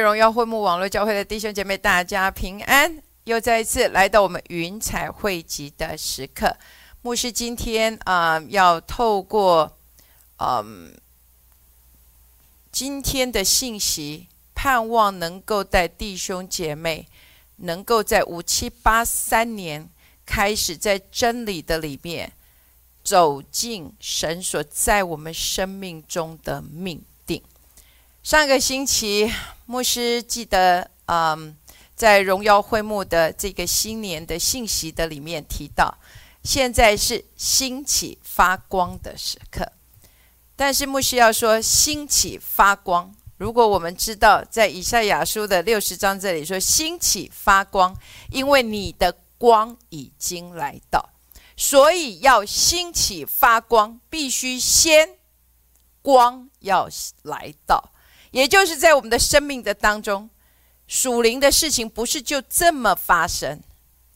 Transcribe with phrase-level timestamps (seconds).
[0.00, 3.02] 荣耀会幕网络教会的弟兄姐妹，大家平安！
[3.24, 6.56] 又再一次来到我们云彩汇集的时刻。
[7.02, 9.76] 牧师今天啊，要透过
[10.38, 10.92] 嗯
[12.72, 17.06] 今天的信息，盼望能够带弟兄姐妹，
[17.56, 19.88] 能够在五七八三年
[20.24, 22.32] 开始在真理的里面
[23.02, 27.02] 走进神所在我们生命中的命。
[28.22, 29.32] 上个星期，
[29.64, 31.56] 牧师记得，嗯，
[31.96, 35.96] 在荣耀会幕的这个新年的信息的里面提到，
[36.44, 39.72] 现在是兴起发光的时刻。
[40.54, 47.96] 但是牧师要说兴起发光，如果我们知道在以赛亚书的六十章这里说兴起发光，
[48.30, 51.08] 因为你的光已经来到，
[51.56, 55.16] 所以要兴起发光，必须先
[56.02, 56.86] 光要
[57.22, 57.92] 来到。
[58.30, 60.30] 也就是在我们的生命的当中，
[60.86, 63.60] 属灵的事情不是就这么发生，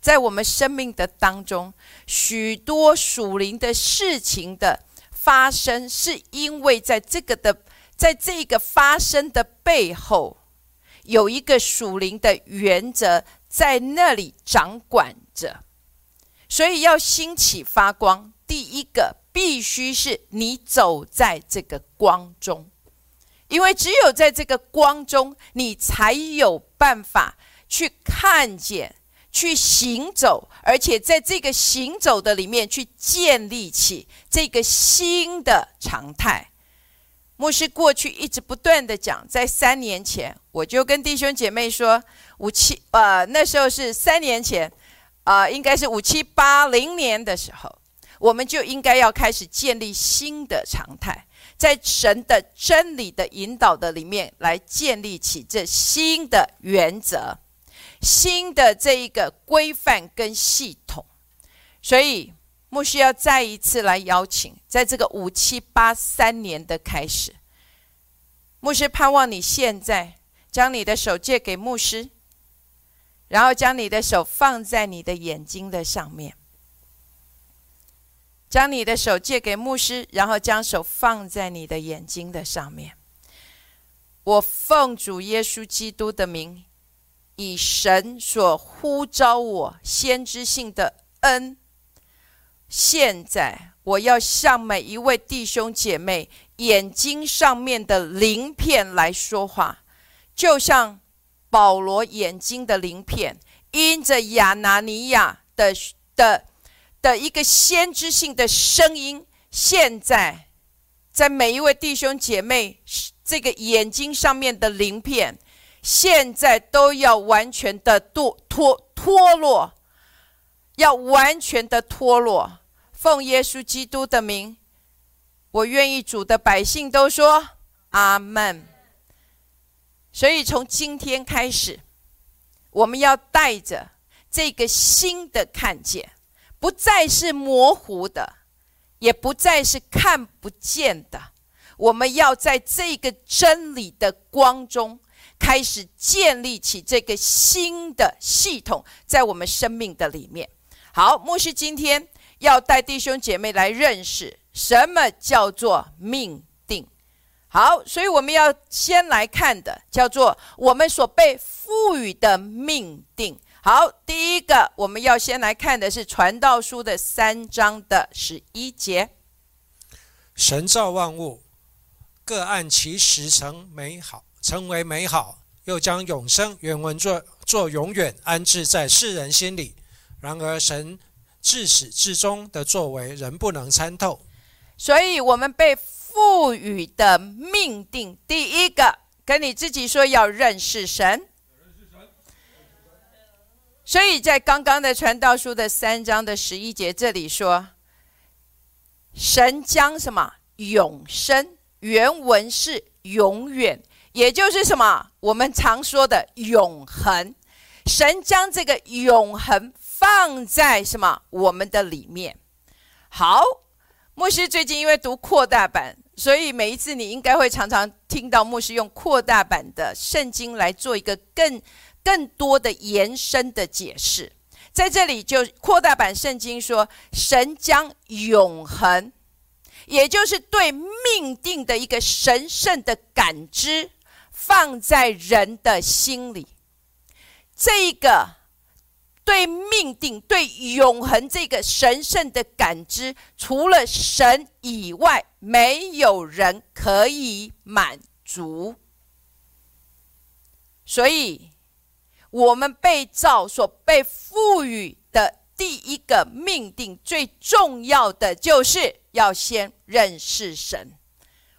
[0.01, 1.73] 在我们生命的当中，
[2.07, 7.63] 许多属灵的事情的发生，是因为在这个的，
[7.97, 10.37] 在这个发生的背后，
[11.05, 15.65] 有一个属灵的原则在那里掌管着，
[16.49, 22.71] 所以要兴起发光，第一个必须是你走在这个光中。
[23.49, 27.37] 因为只有在这个光中，你才有办法
[27.69, 28.95] 去看见、
[29.31, 36.51] 去行走，而且在这个行走的里面去建立起这个新的常态。
[37.37, 42.03] 牧师过去一直不断的讲，在三年前，我就跟弟兄姐妹说，
[42.39, 44.73] 五七呃那时候是三年前，
[45.25, 47.79] 啊应该是五七八零年的时候，
[48.21, 51.27] 我们就应该要开始建立新的常态。
[51.57, 57.39] 在神的真理的引导的里面，来建立起这新的原则、
[58.01, 61.07] 新的这一个规范跟系统。
[61.81, 62.33] 所以，
[62.69, 67.37] 牧师要再一次来邀请，在这个五七八三年的开始，
[68.61, 70.19] 牧师盼望你现在
[70.51, 72.11] 将你的手借给牧师，
[73.29, 76.37] 然后将你的手放在你的眼睛的上面。
[78.55, 82.97] 将你的手借给牧师，然后将手放在你的眼睛的上面。
[84.23, 86.63] 我奉主耶稣基督的名，
[87.35, 91.57] 以神所呼召我先知性的恩，
[92.69, 99.83] 现在我要向每一位弟兄姐妹眼睛上面的鳞片来说话，
[100.33, 101.01] 就像
[101.51, 103.37] 保罗眼睛的鳞片，
[103.73, 105.75] 因着亚拿尼亚的
[106.15, 106.45] 的。
[107.05, 110.49] 的一个先知性的声音，现在
[111.13, 112.83] 在每一位弟兄姐妹
[113.23, 115.39] 这个眼睛上面的鳞片，
[115.83, 119.75] 现在都要完全的脱脱脱落，
[120.77, 122.61] 要完全的脱落。
[122.91, 124.57] 奉耶稣基督的名，
[125.51, 127.51] 我愿意主的百姓都说
[127.91, 128.67] 阿门。
[130.11, 131.81] 所以从今天开始，
[132.71, 133.91] 我们要带着
[134.31, 136.11] 这个新的看见。
[136.65, 138.37] 不再是模糊的，
[138.99, 141.21] 也不再是看不见的。
[141.77, 144.99] 我们要在这个真理的光中，
[145.39, 150.49] 开始建立起这个新的系统，在我们生命的里面。
[150.95, 152.09] 好，牧师今天
[152.39, 156.89] 要带弟兄姐妹来认识什么叫做命定。
[157.49, 163.39] 好，所以我们要先来看的，叫做我们所被赋予的命定。
[163.67, 169.09] 好，第一个我们要先来看的是《传道书》的三章的十一节。
[170.35, 171.43] 神造万物，
[172.27, 179.75] 各按其时成美好，成为美好，又将永生原文作作永远安置在世人心里。
[180.21, 180.99] 然而，神
[181.41, 184.21] 自始至终的作为，人不能参透。
[184.77, 191.29] 所以，我们被赋予的命定，第一个，跟你自己说，要认识神。
[193.87, 197.69] 所以在刚刚的传道书的三章的十一节这里说，
[199.13, 201.57] 神将什么永生？
[201.81, 203.83] 原文是永远，
[204.13, 205.11] 也就是什么？
[205.21, 207.35] 我们常说的永恒。
[207.85, 212.39] 神将这个永恒放在什么我们的里面？
[213.11, 213.43] 好，
[214.15, 221.61] 牧师最近因为读扩大版，所以每一次你应该会常常听到牧师用扩大版的圣经来做一个更。
[222.05, 224.31] 更多的延伸的解释，
[224.71, 229.11] 在这里就扩大版圣经说，神将永恒，
[229.87, 233.91] 也就是对命定的一个神圣的感知，
[234.31, 236.47] 放在人的心里。
[237.57, 238.37] 这个
[239.25, 248.75] 对命定、对永恒这个神圣的感知，除了神以外，没有人可以满足。
[250.85, 251.51] 所以，
[252.35, 260.99] 我们被造所被赋予的第一个命定，最重要的就是要先认识神。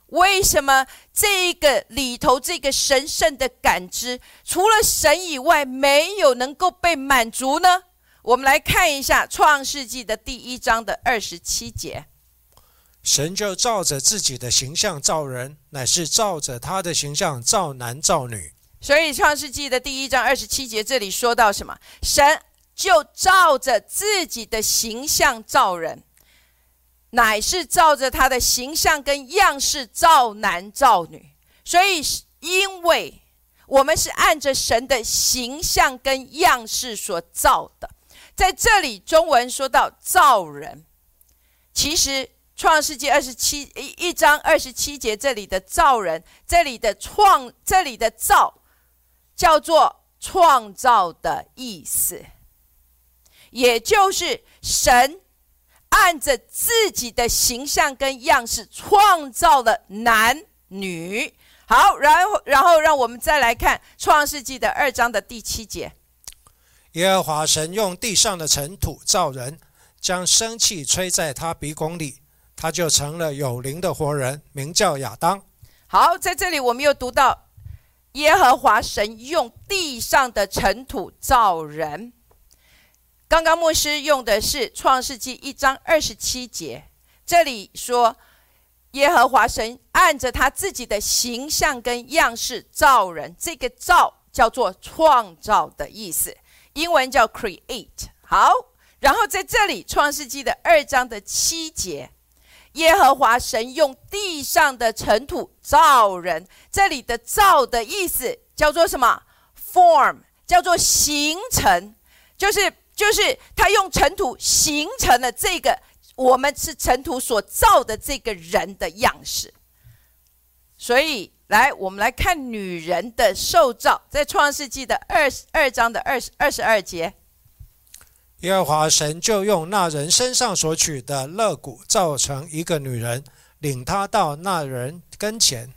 [0.07, 7.83] 为什么这个里头这个神圣的感知，除了神以外，没有能够被满足呢？
[8.23, 12.07] 我们来看一下《创世纪》的第一章的二十七节。
[13.01, 18.54] 神就照着自己的形象造人，乃是照着他的形象造男造女。
[18.85, 21.75] 所以，《创世纪》的第一章二十七节这里说到什么？
[22.03, 22.39] 神
[22.75, 26.03] 就照着自己的形象造人，
[27.09, 31.31] 乃是照着他的形象跟样式造男造女。
[31.63, 31.99] 所以，
[32.41, 33.23] 因为
[33.65, 37.89] 我们是按着神的形象跟样式所造的，
[38.35, 40.85] 在这里中文说到造人，
[41.73, 42.11] 其实
[42.55, 48.61] 《创世纪》二十七一一章二十七节这里的造人，这里的创，这里的造。
[49.35, 52.23] 叫做创造的意思，
[53.51, 55.19] 也就是神
[55.89, 61.33] 按着自己的形象跟样式创造了男女。
[61.67, 65.91] 好，然后，然后让我们再来看创世纪的二章的第七节：
[66.93, 69.59] 耶和华神用地上的尘土造人，
[69.99, 72.21] 将生气吹在他鼻孔里，
[72.55, 75.43] 他就成了有灵的活人，名叫亚当。
[75.87, 77.44] 好，在这里我们又读到。
[78.15, 82.13] 耶和华神用地上的尘土造人。
[83.27, 86.85] 刚刚牧师用的是创世纪一章二十七节，
[87.25, 88.15] 这里说
[88.91, 96.37] 耶和华神按着他自己的形象跟样式造人，这个造叫做创造的意思，
[96.73, 98.07] 英文叫 create。
[98.21, 98.49] 好，
[98.99, 102.11] 然后在这里创世纪的二章的七节。
[102.75, 109.23] 耶和华神用地上的尘土造人，这里的“造”的意思叫做什么
[109.73, 111.95] ？form 叫做形成，
[112.37, 115.79] 就是就是他用尘土形成了这个
[116.15, 119.53] 我们是尘土所造的这个人的样式。
[120.77, 127.13] 所以，来我们来看女人的受造，在创世纪的二十二章的二十二十二节。
[128.41, 133.23] 耶和华神就用那人身上所取的肋骨造成一个女人，
[133.59, 135.73] 领她到那人跟前。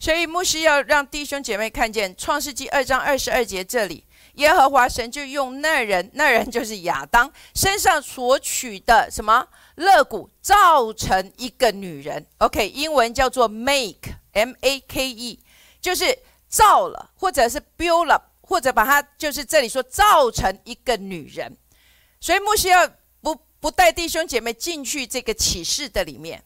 [0.00, 4.04] 所以牧师要让弟兄姐妹看见创世纪二章二十二节这里，
[4.34, 12.24] 耶和华神就用那人，那人就是亚当身上所取的什么肋骨造成一个女人。
[12.38, 15.40] OK，英文叫做 make，M A K E，
[15.80, 16.16] 就是
[16.48, 21.54] 造了，或者是 build up，或者把它就是这里说造成一个女人。
[22.18, 26.42] 所以牧师要不不带弟兄姐妹进去这个启示的里面。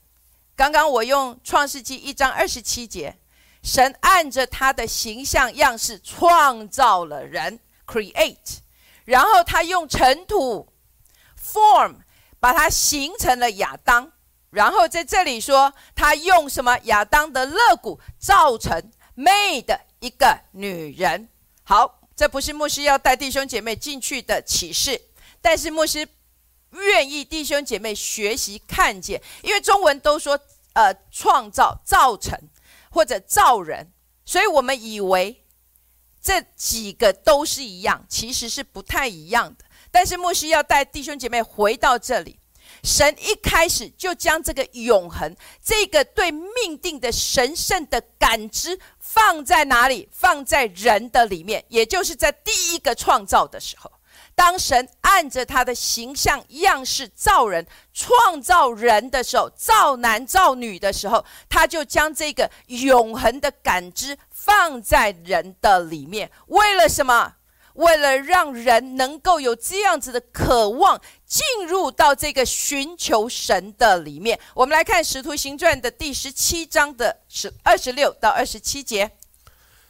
[0.57, 3.17] 刚刚我用创世纪一章二十七节，
[3.63, 8.59] 神按着他的形象样式创造了人，create，
[9.05, 10.69] 然后他用尘土
[11.41, 11.95] form
[12.41, 14.11] 把它形成了亚当，
[14.51, 21.29] 然后在这里说他用什么亚当的肋骨造成 made 一个女人。
[21.65, 25.01] 好，这不是牧师要带弟兄姐妹进去的启示。
[25.41, 26.07] 但是牧师
[26.71, 30.39] 愿意弟兄姐妹学习看见，因为中文都说
[30.75, 32.39] 呃创造、造成
[32.91, 33.93] 或者造人，
[34.25, 35.45] 所以我们以为
[36.23, 39.65] 这几个都是一样，其实是不太一样的。
[39.91, 42.39] 但是牧师要带弟兄姐妹回到这里，
[42.83, 50.09] 神一开始就将这个永恒、这个对命定的神圣的感知放在哪里？
[50.11, 53.91] 放在人的里面，也就是在第一个创造的时候。
[54.35, 66.31] 当神按着他的形象样式造人、创造人的时候，造男造女的时候，他就将这个永恒的感知放在人的里面。
[66.47, 67.35] 为了什么？
[67.75, 74.39] 为了让人能够有这样子的渴望，进入到这个寻求神的里面。
[74.55, 79.13] 我们来看《使徒行传》的第十七章的十二十六到二十七节。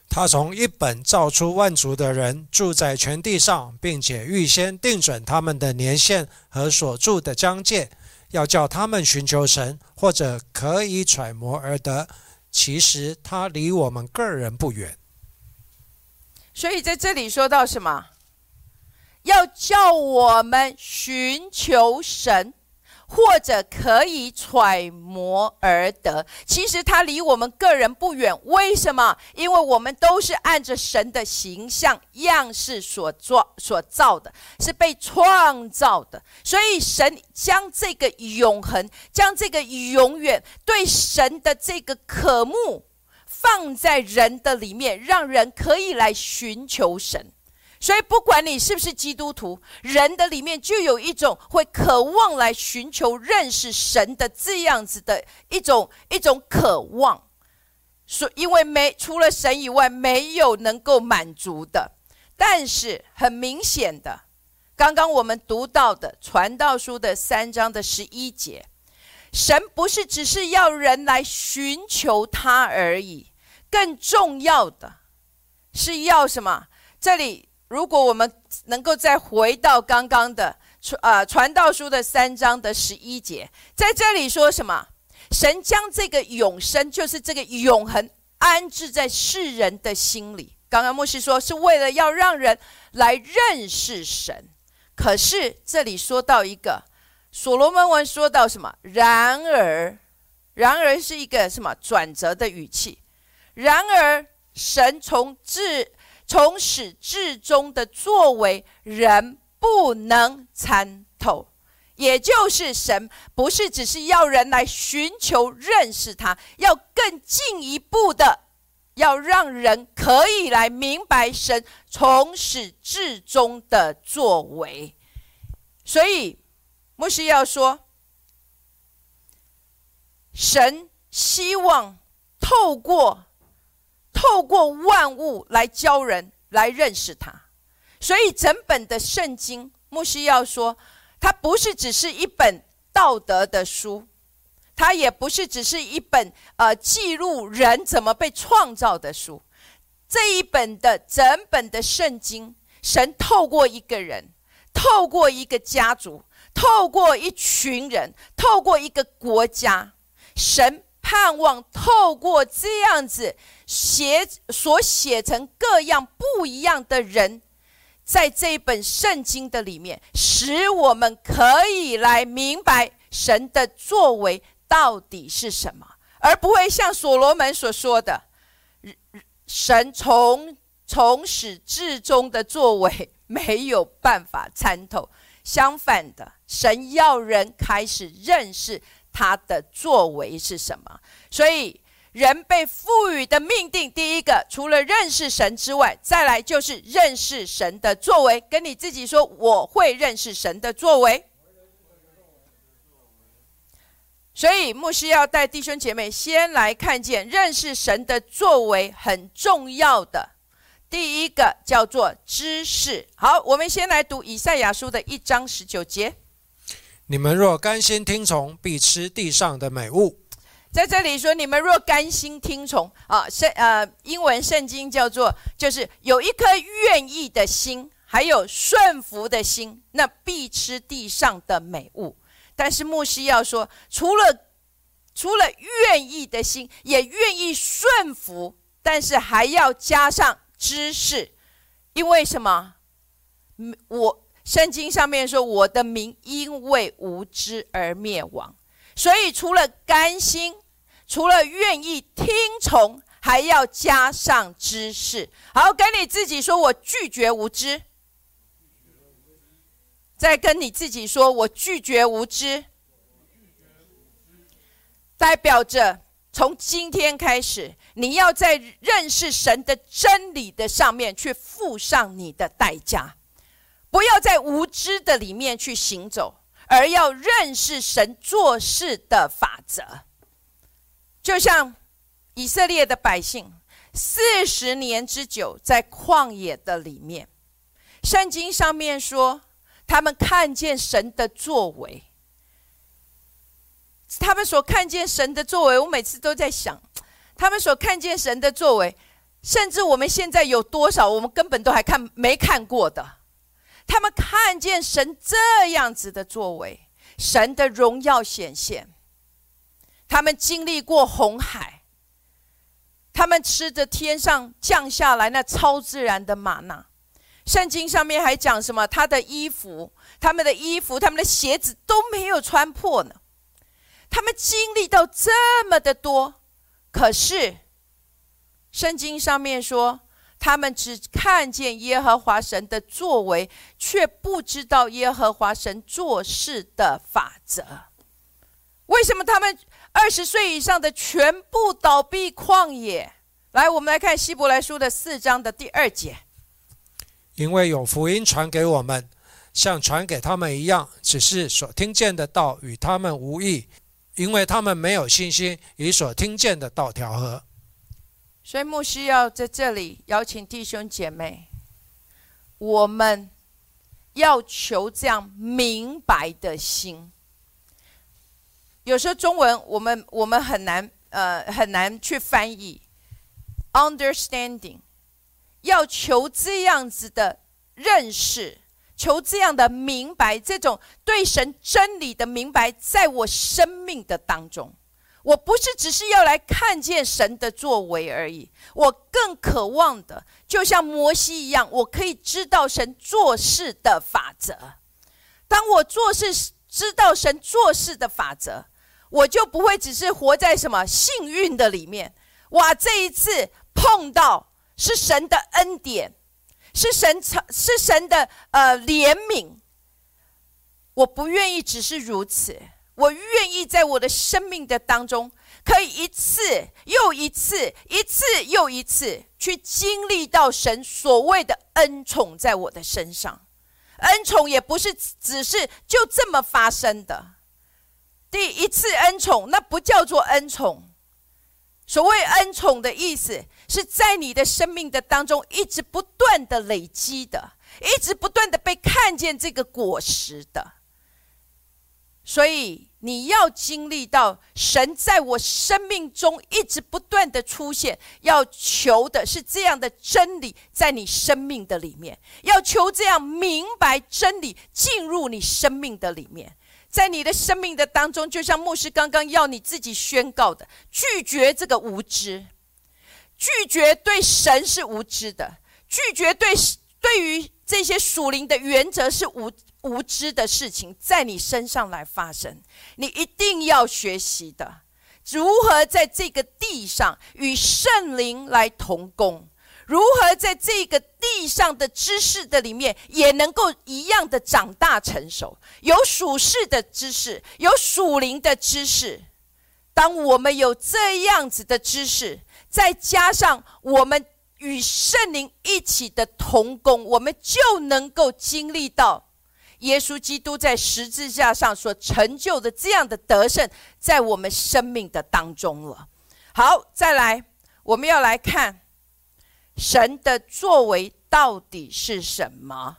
[0.09, 7.91] 他从一本造出万族的人，住在全地上，并且预先定准他们的年限和所住的疆界，
[8.31, 12.07] 要叫他们寻求神，或者可以揣摩而得。
[12.51, 14.99] 其实他离我们个人不远。
[16.55, 18.07] 所以在这里说到什么？
[19.23, 22.53] 要叫我们寻求神，
[23.07, 26.27] 或者可以揣摩而得。
[26.45, 28.37] 其实它离我们个人不远。
[28.47, 29.17] 为什么？
[29.35, 36.21] 因为我们都是按着神的形象样式所做所造的，是被创造的。
[36.43, 42.87] 所以神将这个永恒，将这个永远，对神的这个渴慕。
[43.43, 47.33] 放在人的里面，让人可以来寻求神。
[47.81, 57.25] 所以，不管你是不是基督徒，人的里面就有一种会渴望来寻求认识神的这样子的一种一种渴望。
[58.07, 61.91] 所因为没除了神以外，没有能够满足的。
[62.37, 64.23] 但是很明显的，
[64.77, 68.65] 刚刚我们读到的《传道书》的三章的十一节，
[69.33, 73.32] 神不是只是要人来寻求他而已。
[73.73, 74.93] 更重要的
[75.73, 76.67] 是要什么？
[77.01, 78.31] 这里，如果我们
[78.67, 84.89] 能够再回到刚刚的传呃传道书的三章的十一节，在这里说什么？
[85.31, 90.55] 神将这个永生，就是这个永恒，安置在世人的心里。
[90.69, 92.59] 刚刚牧师说，是为了要让人
[92.93, 94.51] 来认识神。
[94.95, 96.85] 可是这里说到一个
[97.31, 98.75] 所罗门文说到什么？
[98.83, 99.97] 然而，
[100.53, 102.99] 然而是一个什么转折的语气？
[103.55, 105.93] 然而，神从至
[106.27, 111.49] 从始至终的作为，人不能参透。
[111.97, 118.41] 也就是神不是只是要人来寻求认识他，要更进一步的，
[118.95, 124.97] 要让人可以来明白神从始至终的作为。
[125.85, 126.39] 所以，
[126.97, 127.87] 牧师要说，
[130.33, 131.99] 神希望
[132.41, 133.27] 透过。
[134.23, 137.43] 透过万物来教人来认识他，
[137.99, 140.79] 所以整本的圣经，牧师要说，
[141.19, 144.07] 它不是只是一本道德的书，
[144.77, 149.43] 它也不是只是一本呃记录人怎么被创造的书。
[150.09, 154.33] 这一本的整本的圣经，神透过一个人，
[154.73, 156.23] 透过一个家族，
[156.55, 159.95] 透过一群人，透过一个国家，
[160.37, 160.85] 神。
[161.13, 167.43] 盼望透过这样子写所写成各样不一样的人，
[168.03, 175.87] 在这一本圣经的里面，使我们可以来明白神的作为到底是什么，
[176.21, 178.23] 而不会像所罗门所说的，
[179.47, 185.11] 神从从始至终的作为没有办法参透。
[185.45, 188.81] 相反的，神要人开始认识。
[189.13, 191.01] 他的作为是什么？
[191.31, 191.81] 所以
[192.13, 198.41] 人被赋予的命定，第一个除了认识神之外，再来就是认识神的作为。
[198.51, 201.27] 跟你自己说，我会认识神的作为。
[204.35, 210.31] 所以牧师要带弟兄姐妹先来看见认识神的作为很重要的。
[210.89, 213.07] 第一个叫做知识。
[213.15, 216.15] 好，我们先来读以赛亚书的一章十九节。
[217.13, 220.19] 你们若甘心听从，必吃地上的美物。
[220.71, 232.17] 在这里说，你们若甘心听从啊，圣呃，英文圣经叫做，就是有一颗愿意的心，还有顺服的心，那必吃地上的美物。
[232.57, 234.47] 但是牧师要说，除了
[235.15, 235.45] 除了
[235.91, 241.31] 愿意的心，也愿意顺服，但是还要加上知识，
[241.93, 242.77] 因为什么？
[243.89, 244.19] 我。
[244.45, 248.55] 圣经上面说：“我的名因为无知而灭亡。”
[248.97, 250.55] 所以除了甘心，
[251.07, 252.27] 除了愿意听
[252.61, 255.29] 从，还要加上知识。
[255.55, 257.83] 好，跟你自己说：“我拒绝无知。”
[260.19, 262.65] 再跟你自己说：“我拒绝无知。”
[265.17, 266.01] 代表着
[266.33, 273.17] 从今天开始，你要在认识神的真理的上面去付上你的代价。
[273.93, 279.85] 不要在无知的里面去行走，而要认识神做事的法则。
[281.23, 281.77] 就像
[282.35, 283.53] 以色列的百姓
[283.93, 287.29] 四十年之久在旷野的里面，
[288.03, 289.43] 圣经上面说，
[289.87, 292.05] 他们看见神的作为，
[294.19, 296.81] 他们所看见神的作为，我每次都在想，
[297.37, 298.97] 他们所看见神的作为，
[299.43, 303.19] 甚至我们现在有多少，我们根本都还看没看过的。
[303.87, 308.89] 他们看见神这样子的作为，神的荣耀显现。
[310.09, 311.83] 他们经历过红海，
[313.13, 316.87] 他们吃着天上降下来那超自然的玛纳，
[317.47, 318.87] 圣经上面还讲什么？
[318.87, 323.15] 他的衣服、他们的衣服、他们的鞋子都没有穿破呢。
[324.11, 326.43] 他们经历到这么的多，
[326.91, 327.57] 可是
[328.71, 330.01] 圣经上面说，
[330.43, 337.65] 他们只看见耶和华神的作为，却不知道耶和华神做事的法则。
[338.87, 339.57] 为什么他们
[339.93, 343.13] 二十岁以上的全部倒闭旷野？
[343.53, 346.17] 来，我们来看希伯来书的四章的第二节。
[347.37, 349.09] 因为有福音传给我们，
[349.55, 353.69] 像传给他们一样，只是所听见的道与他们无异，
[354.17, 357.45] 因为他们没有信心与所听见的道调和。
[358.53, 361.49] 所以牧师要在这里邀请弟兄姐妹，
[362.59, 363.31] 我们
[364.13, 367.11] 要求这样明白的心。
[368.85, 372.83] 有时候中文我们我们很难呃很难去翻译
[373.73, 374.81] ，understanding。
[375.63, 377.41] 要求这样子的
[377.75, 378.59] 认识，
[378.95, 384.75] 求这样的明白，这种对神真理的明白，在我生命的当中，
[385.23, 394.57] 我不是只是要来看见神的作为而已，我更渴望的，就像摩西一样，我可以知道神做事的法则。
[395.49, 396.33] 当我做事
[396.69, 398.67] 知道神做事的法则，
[399.11, 402.15] 我就不会只是活在什么幸运的里面。
[402.51, 404.49] 哇，这一次碰到。
[404.75, 406.15] 是神的恩典，
[406.75, 409.59] 是神是神的呃怜悯。
[410.95, 412.59] 我不愿意只是如此，
[412.95, 415.31] 我愿意在我的生命的当中，
[415.65, 416.43] 可以一次
[416.85, 423.47] 又一次，一次又一次去经历到神所谓的恩宠在我的身上。
[423.99, 427.35] 恩宠也不是只是就这么发生的。
[428.31, 430.91] 第一次恩宠，那不叫做恩宠。
[431.87, 440.73] 所谓恩宠的意思，是在你的生命的当中一直不断的累积的，一直不断的被看见这个果实的。
[442.25, 456.57] 所以你要经历到神在我生命中一直不断的出现，要求的是这样的真理在你生命的里面，要求这样明白真理进入你生命的里面。
[456.89, 462.47] 在你的生命的当中，就像牧师刚刚要你自己宣告的，拒绝这个无知，
[463.39, 465.57] 拒绝对神是无知的，
[465.89, 466.55] 拒绝对
[467.01, 469.51] 对于这些属灵的原则是无
[469.83, 472.61] 无知的事情，在你身上来发生，
[472.97, 474.83] 你一定要学习的，
[475.31, 479.49] 如何在这个地上与圣灵来同工。
[479.85, 485.59] 如何在这个地上的知识的里面，也能够一样的长大成熟？
[485.81, 489.21] 有属世的知识，有属灵的知识。
[489.93, 494.25] 当我们有这样子的知识，再加上我们
[494.63, 499.29] 与圣灵一起的同工，我们就能够经历到
[499.81, 506.09] 耶稣基督在十字架上所成就的这样的得胜，在我们生命的当中了。
[506.55, 507.45] 好，再来，
[507.83, 508.79] 我们要来看。
[509.75, 512.99] 神的作为到底是什么？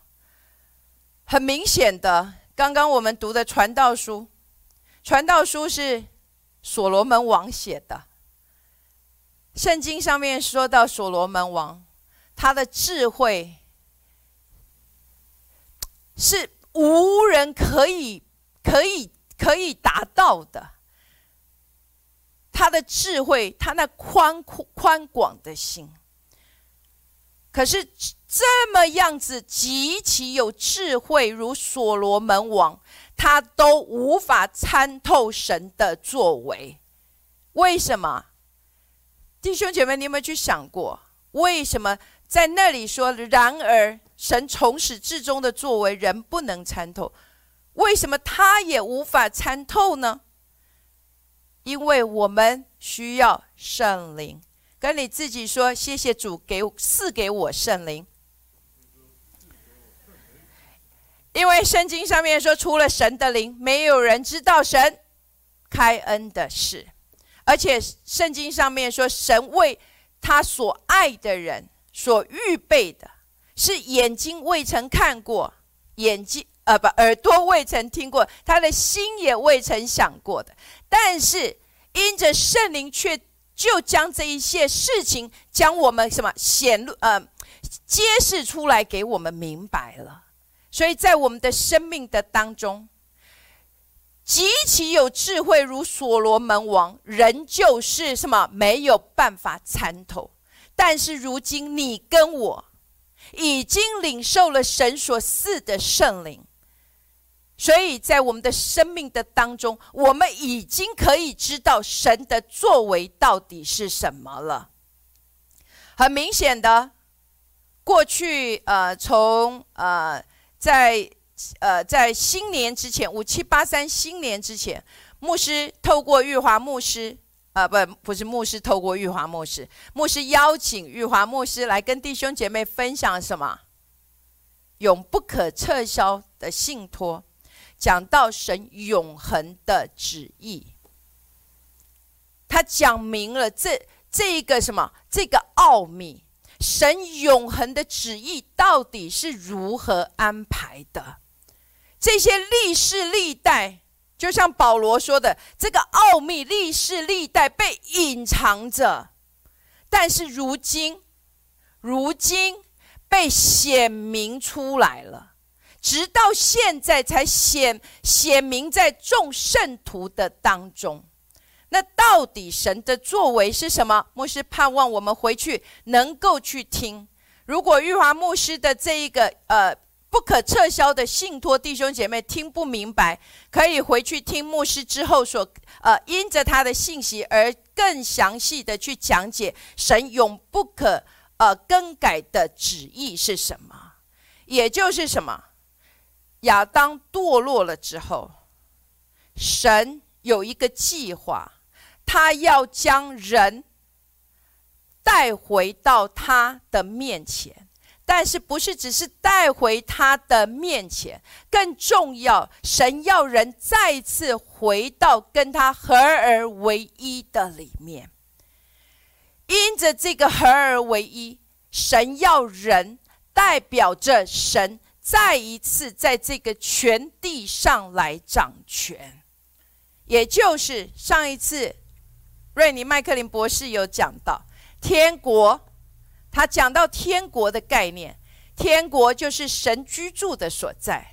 [1.23, 4.27] 很明显的，刚刚我们读的传道书，
[5.03, 6.03] 传道书是
[6.63, 8.05] 所罗门王写的。
[9.55, 11.85] 圣经上面说到所罗门王，
[12.35, 13.57] 他的智慧
[16.17, 18.23] 是无人可以、
[18.63, 20.71] 可以、可以达到的。
[22.51, 25.91] 他的智慧，他那宽、宽广的心。
[27.51, 27.83] 可是
[28.27, 32.81] 这么样子极其有智慧如所罗门王，
[33.15, 36.79] 他都无法参透神的作为。
[37.53, 38.25] 为什么？
[39.43, 40.97] 弟兄姐妹，你有没有去想过，
[41.31, 43.11] 为什么在那里说？
[43.11, 47.13] 然而，神从始至终的作为，人不能参透。
[47.73, 50.21] 为什么他也无法参透呢？
[51.63, 54.41] 因为我们需要圣灵。
[54.79, 58.07] 跟你自己说，谢谢主给赐给我圣灵，
[61.33, 64.99] 因为圣经上面说，除了神的灵，没有人知道神
[65.69, 66.87] 开恩的事。
[67.45, 69.79] 而且圣经上面说，神为
[70.21, 73.09] 他所爱的人所预备的，
[73.55, 75.53] 是眼睛未曾看过，
[75.95, 80.55] 眼睛呃不耳朵未曾听过，他的心也未曾想过的。
[80.87, 81.57] 但是
[81.93, 83.19] 因着圣灵却。
[83.55, 87.21] 就将这一些事情，将我们什么显露呃
[87.85, 90.23] 揭示出来给我们明白了。
[90.71, 92.89] 所以在我们的生命的当中，
[94.23, 100.31] 极其有智慧如所罗门王，仍旧是什么没有办法参透。
[100.75, 102.65] 但是如今你跟我，
[103.33, 106.43] 已经领受了神所赐的圣灵，
[107.57, 114.69] 所以在我们的生命的当中，我们已经可以知道神的作为到底是什么了。
[115.95, 116.91] 很明显的，
[117.83, 120.23] 过去呃，从呃，
[120.57, 121.09] 在
[121.59, 124.83] 呃在新年之前，五七八三新年之前，
[125.19, 127.17] 牧师透过玉华牧师。
[127.53, 133.59] 啊，不，不是牧师透过玉华牧师，牧师邀请玉华牧师来跟弟兄姐妹分享什么？
[134.79, 137.23] 永不可撤销的信托，
[137.77, 140.73] 讲到神永恒的旨意。
[142.47, 146.23] 他讲明了这这一个什么这个奥秘，
[146.59, 151.17] 神永恒的旨意到底是如何安排的？
[152.03, 153.79] 这些历世历代。
[154.17, 159.09] 就像保罗说的，这个奥秘历世历代被隐藏着，
[159.89, 161.01] 但是如今，
[161.81, 162.55] 如今
[163.09, 165.33] 被显明出来了，
[165.81, 171.03] 直到现在才显显明在众圣徒的当中。
[171.69, 174.07] 那到底神的作为是什么？
[174.13, 177.09] 牧师盼望我们回去能够去听。
[177.45, 179.82] 如果玉华牧师的这一个呃。
[180.13, 191.03] 不可撤销的信托，弟兄姐妹听不明白，可以回去听牧师之后所呃，因着他的信息而更详细的去讲解神永不可
[191.37, 193.93] 呃更改的旨意是什么，
[194.45, 195.45] 也就是什么，
[196.41, 198.29] 亚当堕落了之后，
[199.35, 201.53] 神有一个计划，
[202.05, 203.63] 他要将人
[205.01, 207.67] 带回到他的面前。
[208.15, 211.19] 但是不是只是带回他的面前？
[211.49, 218.11] 更重要，神要人再次回到跟他合而为一的里面。
[219.47, 221.39] 因着这个合而为一，
[221.71, 222.99] 神要人
[223.33, 229.23] 代表着神再一次在这个全地上来掌权。
[230.05, 231.75] 也就是上一次
[232.53, 234.45] 瑞尼麦克林博士有讲到
[234.79, 235.59] 天国。
[236.33, 238.17] 他讲到天国的概念，
[238.57, 241.11] 天国就是神居住的所在。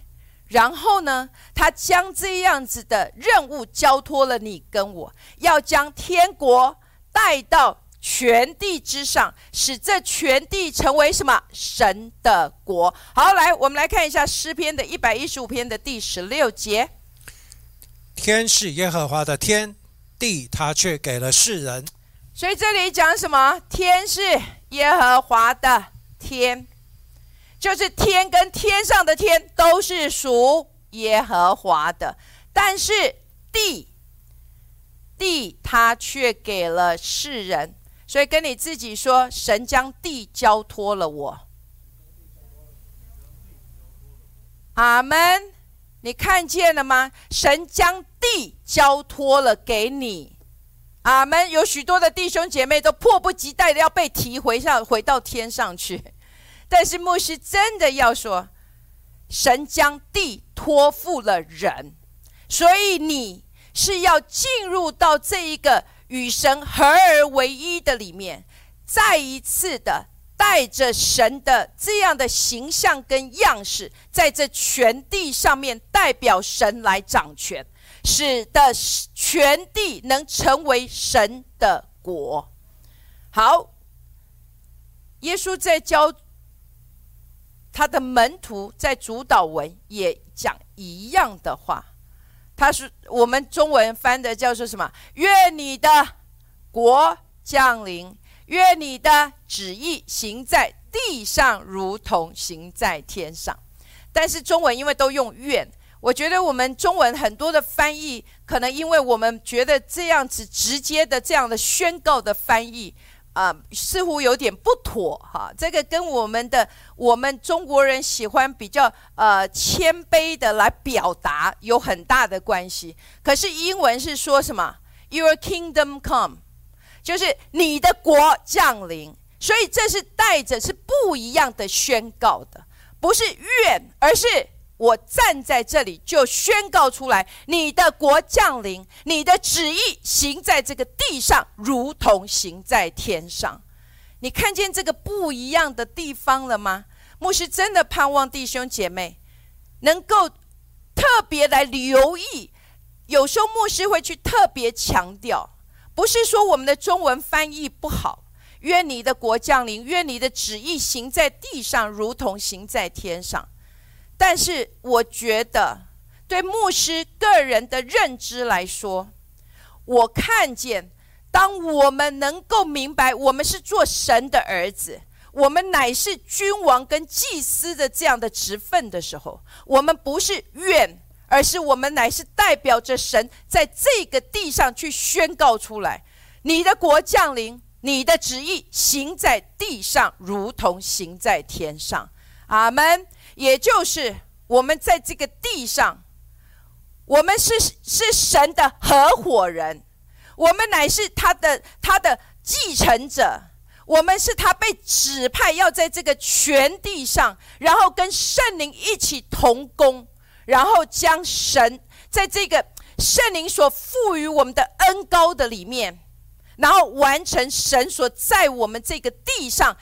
[0.48, 6.76] 然后呢，他将这样子的任务交托了你跟我，要将天国
[7.12, 12.92] 带到全地之上，使这全地成为什么神的国。
[13.14, 16.88] 好，来，我们来看一下诗篇的一百一十五篇的第十六节：
[18.16, 19.76] 天是耶和华的天，
[20.18, 21.86] 地他却给了世人。
[22.34, 23.60] 所以这里讲什么？
[23.68, 24.20] 天是
[24.70, 25.86] 耶和华的
[26.18, 26.66] 天，
[27.58, 32.16] 就是天跟天上的天都是属耶和华的。
[32.52, 32.92] 但是
[33.52, 33.92] 地，
[35.16, 37.74] 地他却给了世人。
[38.06, 41.40] 所以跟你自己说，神将地交托了我。
[44.74, 45.52] 阿门。
[46.02, 47.12] 你看见了吗？
[47.30, 50.38] 神将地交托了给你。
[51.10, 51.50] 阿门！
[51.50, 56.04] 有许多的弟兄姐妹都迫不及待的要被提回上，回到天上去。
[56.68, 58.48] 但是牧师真的要说，
[59.28, 61.96] 神将地托付了人，
[62.48, 63.44] 所以你
[63.74, 68.44] 是要进入到这一个与神合而为一的里面，
[68.86, 77.66] 再一次的带着神的这样的形象跟样式，在这全地上面代表神来掌权。
[78.04, 78.72] 使得
[79.14, 82.52] 全地能成为神的国。
[83.30, 83.74] 好，
[85.20, 86.12] 耶稣在教
[87.72, 91.84] 他的门徒，在主导文也讲一样的话。
[92.56, 94.92] 他是我们中文翻的叫做什么？
[95.14, 95.88] 愿你的
[96.70, 103.58] 国降临，愿你的旨意行在地上，如同行在天上。
[104.12, 105.70] 但是中文因为都用愿。
[106.00, 112.94] 我觉得我们中文很多的翻译，可能因为我们觉得这样子直接的这样的宣告的翻译，
[113.34, 115.52] 啊，似乎有点不妥哈。
[115.58, 122.96] 这个跟我们的我们中国人喜欢比较呃谦卑的来表达有很大的关系。
[123.22, 124.76] 可是英文是说什么
[125.10, 126.38] ？Your kingdom come，
[127.02, 129.14] 就是你的国降临。
[129.38, 132.64] 所以这是带着是不一样的宣告的，
[133.00, 133.22] 不是
[133.64, 134.26] 愿，而是。
[134.80, 143.60] 我站在这里，就宣告出来：你的国降临，你的旨意行在这个地上，如同行在天上。
[144.20, 146.86] 你看见这个不一样的地方了吗？
[147.18, 149.20] 牧师真的盼望弟兄姐妹
[149.80, 150.30] 能够
[150.94, 152.50] 特别来留意。
[153.04, 155.58] 有时候牧师会去特别强调，
[155.94, 158.24] 不是说我们的中文翻译不好。
[158.60, 163.46] 愿你的国降临，愿你的旨意行在地上，如同行在天上。
[164.22, 165.86] 但是，我觉得
[166.28, 169.08] 对牧师个人的认知来说，
[169.86, 170.90] 我看见，
[171.30, 175.00] 当我们能够明白，我们是做神的儿子，
[175.32, 186.04] 我们乃是君王跟祭司的这样的职分的时候，我们不是愿，而是我们乃是代表着神在这个地上去宣告出来：
[186.42, 187.62] 你的国降临。
[187.82, 192.10] 你的旨意行在地上，如同行在天上。
[192.48, 193.06] 阿门。
[193.40, 194.14] 也就是
[194.48, 196.04] 我们在这个地上，
[197.06, 199.82] 我们是是神的合伙人，
[200.36, 203.44] 我们乃是他的他的继承者，
[203.86, 210.06] 我们是他被指派要在这个全地上，然后跟圣灵一起同工，
[210.44, 212.66] 然后将神在这个
[212.98, 216.00] 圣灵所赋予我们的恩高的里面。
[216.58, 219.74] 然后完成神所在我们这个地上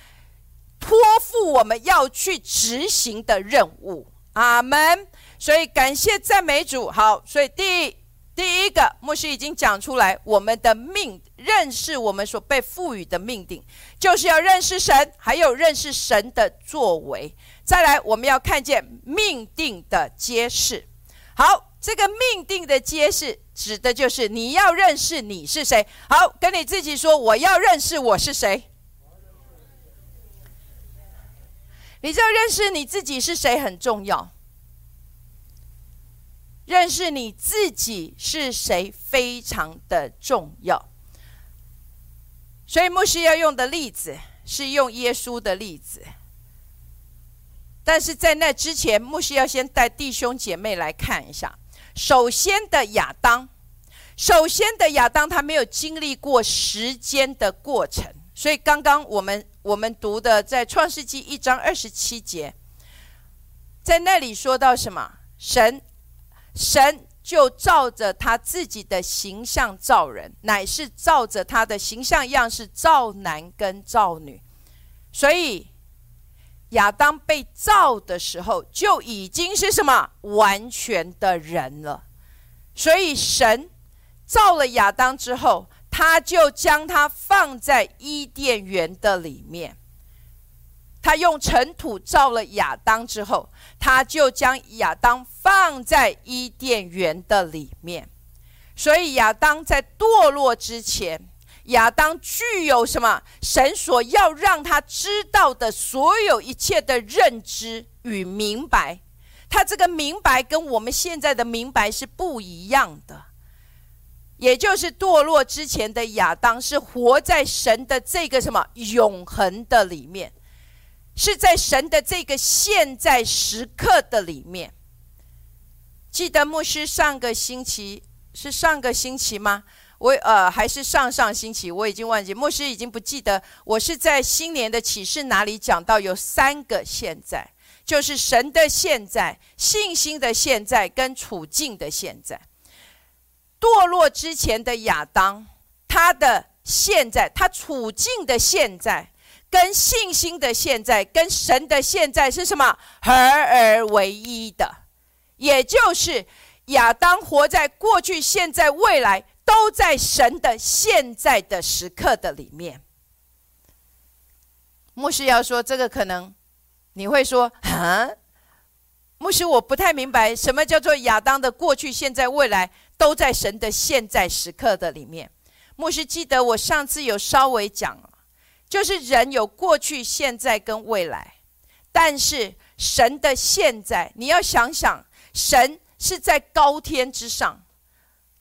[0.89, 5.07] 托付我们要去执行的任务，阿门。
[5.39, 6.91] 所以感谢赞美主。
[6.91, 7.95] 好，所以第
[8.35, 13.63] 第一个牧师已经讲出来，我们的命认识我们所被赋予的命定，
[14.01, 17.37] 就是要认识神，还有认识神的作为。
[17.65, 20.89] 再来，我们要看见命定的揭示。
[21.37, 23.41] 好，这个命定的揭示。
[23.55, 25.87] 指的就是你要认识你是谁。
[26.09, 28.71] 好，跟你自己说，我要认识我是谁。
[32.01, 34.33] 你知道认识你自己是谁很重要。
[36.67, 40.89] 认识你自己是谁非常的重要。
[42.67, 46.03] 所以牧师要用的例子是用耶稣的例子。
[47.83, 51.59] 但是在那之前，牧师要先带弟兄姐妹来看一下。
[51.97, 53.49] 首先的亚当，
[54.15, 62.55] 首先的亚当，他没有经历过时间的过程，所以刚刚我们我们读的在创世纪一章二十七节，
[63.83, 65.13] 在那里说到什么？
[65.37, 65.83] 神
[66.55, 74.41] 神就照着他自己的形象造人，乃是照着他的形象样式造男跟造女，
[75.11, 75.67] 所以。
[76.73, 82.05] 亚当被造的时候就已经是什么完全的人了，
[82.75, 83.71] 所以神
[84.27, 89.77] 造了亚当之后，他就将他放在伊甸园的里面。
[91.03, 98.09] 他用尘土造了亚当之后，他就将亚当放在伊甸园的里面。
[98.77, 101.21] 所以亚当在堕落之前。
[101.65, 103.21] 亚当具有什么？
[103.43, 109.01] 神所要让他知道的所有一切的认知与明白，
[109.51, 113.25] 他这个明白跟我们现在的明白是不一样的。
[114.39, 120.33] 也就是堕落之前的亚当是活在神的这个什么永恒的里面，
[121.15, 124.73] 是在神的这个现在时刻的里面。
[126.11, 129.65] 记得牧师上个星期是上个星期吗？
[129.99, 133.43] 我呃还是上上星期，我已经忘记，牧师已经不记得。
[133.65, 137.51] 我是在新年的启示哪里讲到有三个现在，
[137.85, 142.41] 就是神的现在、信心的现在跟处境的现在。
[143.61, 145.47] 堕落之前的亚当，
[145.87, 149.11] 他的现在、他处境的现在、
[149.51, 152.79] 跟信心的现在、跟神的现在是什么？
[153.03, 154.71] 合而为一的，
[155.37, 156.27] 也就是
[156.67, 159.25] 亚当活在过去、现在、未来。
[159.49, 162.83] 都在神的现在的时刻的里面。
[164.93, 166.35] 牧师要说这个，可能
[166.93, 168.11] 你会说啊，
[169.17, 175.31] 牧师我不太明白，什么叫做亚当的过去、现在、未来都在神的现在时刻的里面？
[175.77, 177.99] 牧师记得我上次有稍微讲，
[178.69, 181.37] 就是人有过去、现在跟未来，
[181.93, 187.65] 但是神的现在，你要想想，神是在高天之上。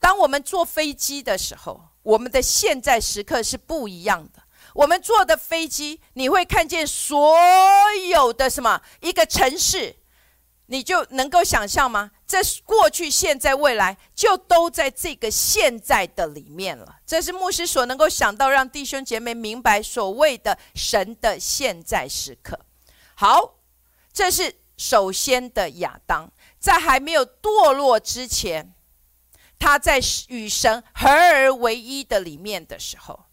[0.00, 4.42] 当我们坐飞机的时候，我们的现在时刻是不一样的。
[4.74, 7.36] 我们坐的飞机，你会看见所
[8.10, 9.96] 有的什么一个城市，
[10.66, 12.10] 你就能够想象吗？
[12.28, 17.00] 这过去、现在、未来，就都在这个现在的里面了。
[17.06, 22.60] 这是牧师所能够想到，让弟兄姐妹明白所谓的神的现在时刻。
[23.14, 23.54] 好，
[24.12, 28.74] 这是首先的亚当，在还没有堕落之前。
[29.58, 33.24] 他在与神合而为一的里面的时候，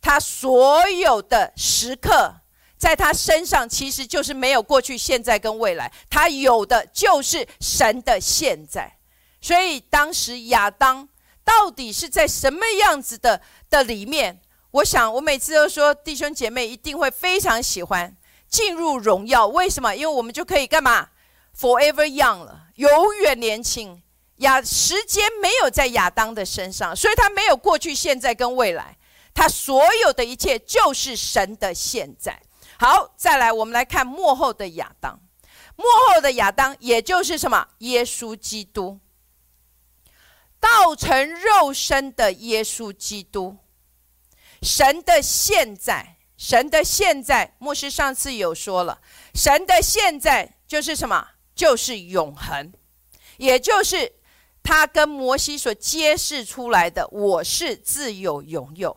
[0.00, 2.40] 他所有的时刻，
[2.78, 8.96] 在他身上其实就是没有过去、现在跟未来，他有的就是神的现在。
[9.40, 11.08] 所以当时亚当
[11.44, 14.40] 到底是在什么样子的的里面？
[14.70, 18.16] 我想我每次都说，弟兄姐妹一定会非常喜欢
[18.48, 19.46] 进入荣耀。
[19.46, 19.94] 为什么？
[19.94, 21.08] 因为我们就可以干嘛
[21.58, 24.02] ？Forever young 了，永远年轻。
[24.36, 28.96] 亚时间没有在亚当的身上，所以他没有过去、现在跟未来，
[29.34, 32.40] 他所有的一切就是神的现在。
[32.80, 35.20] 好，再来，我们来看幕后的亚当。
[35.74, 37.66] 幕后的亚当，也就是什么？
[37.78, 39.00] 耶稣基督，
[40.60, 43.56] 道成肉身的耶稣基督，
[44.62, 47.56] 神的现在，神的现在。
[47.58, 49.00] 牧师上次有说了，
[49.34, 51.28] 神的现在就是什么？
[51.56, 52.72] 就是永恒，
[53.38, 54.12] 也就是
[54.62, 58.96] 他跟摩西所揭示出来的：我是自有拥有。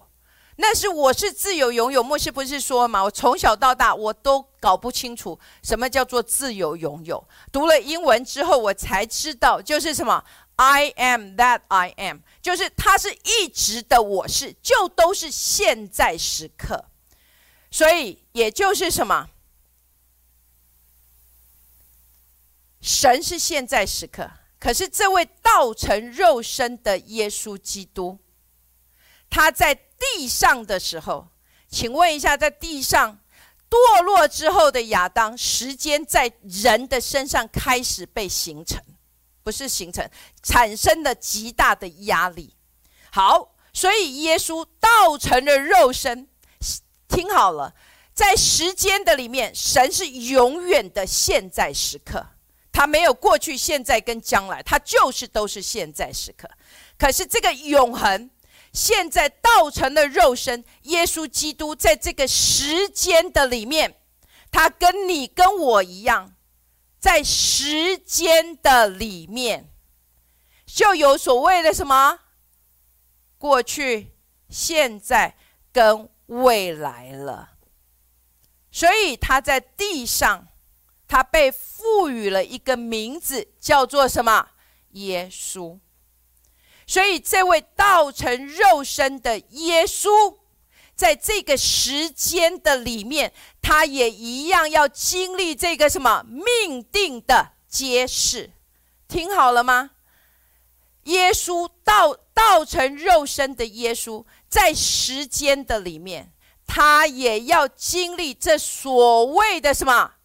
[0.64, 3.04] 那是我是自由拥有，牧师不是说吗？
[3.04, 7.28] 我从小到大我都搞不清楚什么叫做自由拥有。
[7.52, 10.24] 读了英文之后，我才知道就是什么
[10.58, 16.86] ，I am that I am，就是他是一直的我是，就都是现在时刻。
[17.72, 19.30] 所以也就是什么，
[22.82, 28.20] 神是现在时刻，可是这位道成肉身的耶稣基督，
[29.28, 29.88] 他在。
[30.02, 31.28] 地上的时候，
[31.70, 33.20] 请问一下，在地上
[33.70, 38.82] 堕落之后的亚当，时间在人的身上开始被形成，
[39.44, 40.10] 不是形成，
[40.42, 42.56] 产生了极大的压力。
[43.12, 46.28] 好，所以耶稣道成了肉身，
[47.08, 47.76] 听好了，
[48.12, 52.26] 在时间的里面，神是永远的现在时刻，
[52.72, 56.50] 他没有过去、现在跟将来，他就是都是现在时刻。
[56.98, 58.32] 可是这个永恒。
[58.74, 64.00] 现在道成的肉身，耶稣基督在这个时间的里面，
[64.50, 66.36] 他跟你跟我一样，
[67.00, 69.70] 在时间的里面，
[70.66, 72.20] 就有所谓的什么
[73.38, 74.16] 过去、
[74.50, 75.36] 现在
[75.74, 77.50] 跟未来了。
[78.72, 80.48] 所以他在地上，
[81.08, 84.52] 他被赋予了一个名字，叫做什么？
[84.92, 85.78] 耶稣。
[86.92, 90.36] 所以，这位道成肉身的耶稣，
[90.94, 98.52] 在这个时间的里面，他也一样要经历这个什么命定的揭示。
[99.08, 99.92] 听好了吗？
[101.04, 106.34] 耶稣道道成肉身的耶稣，在时间的里面，
[106.68, 110.16] 他也要经历这所谓的什么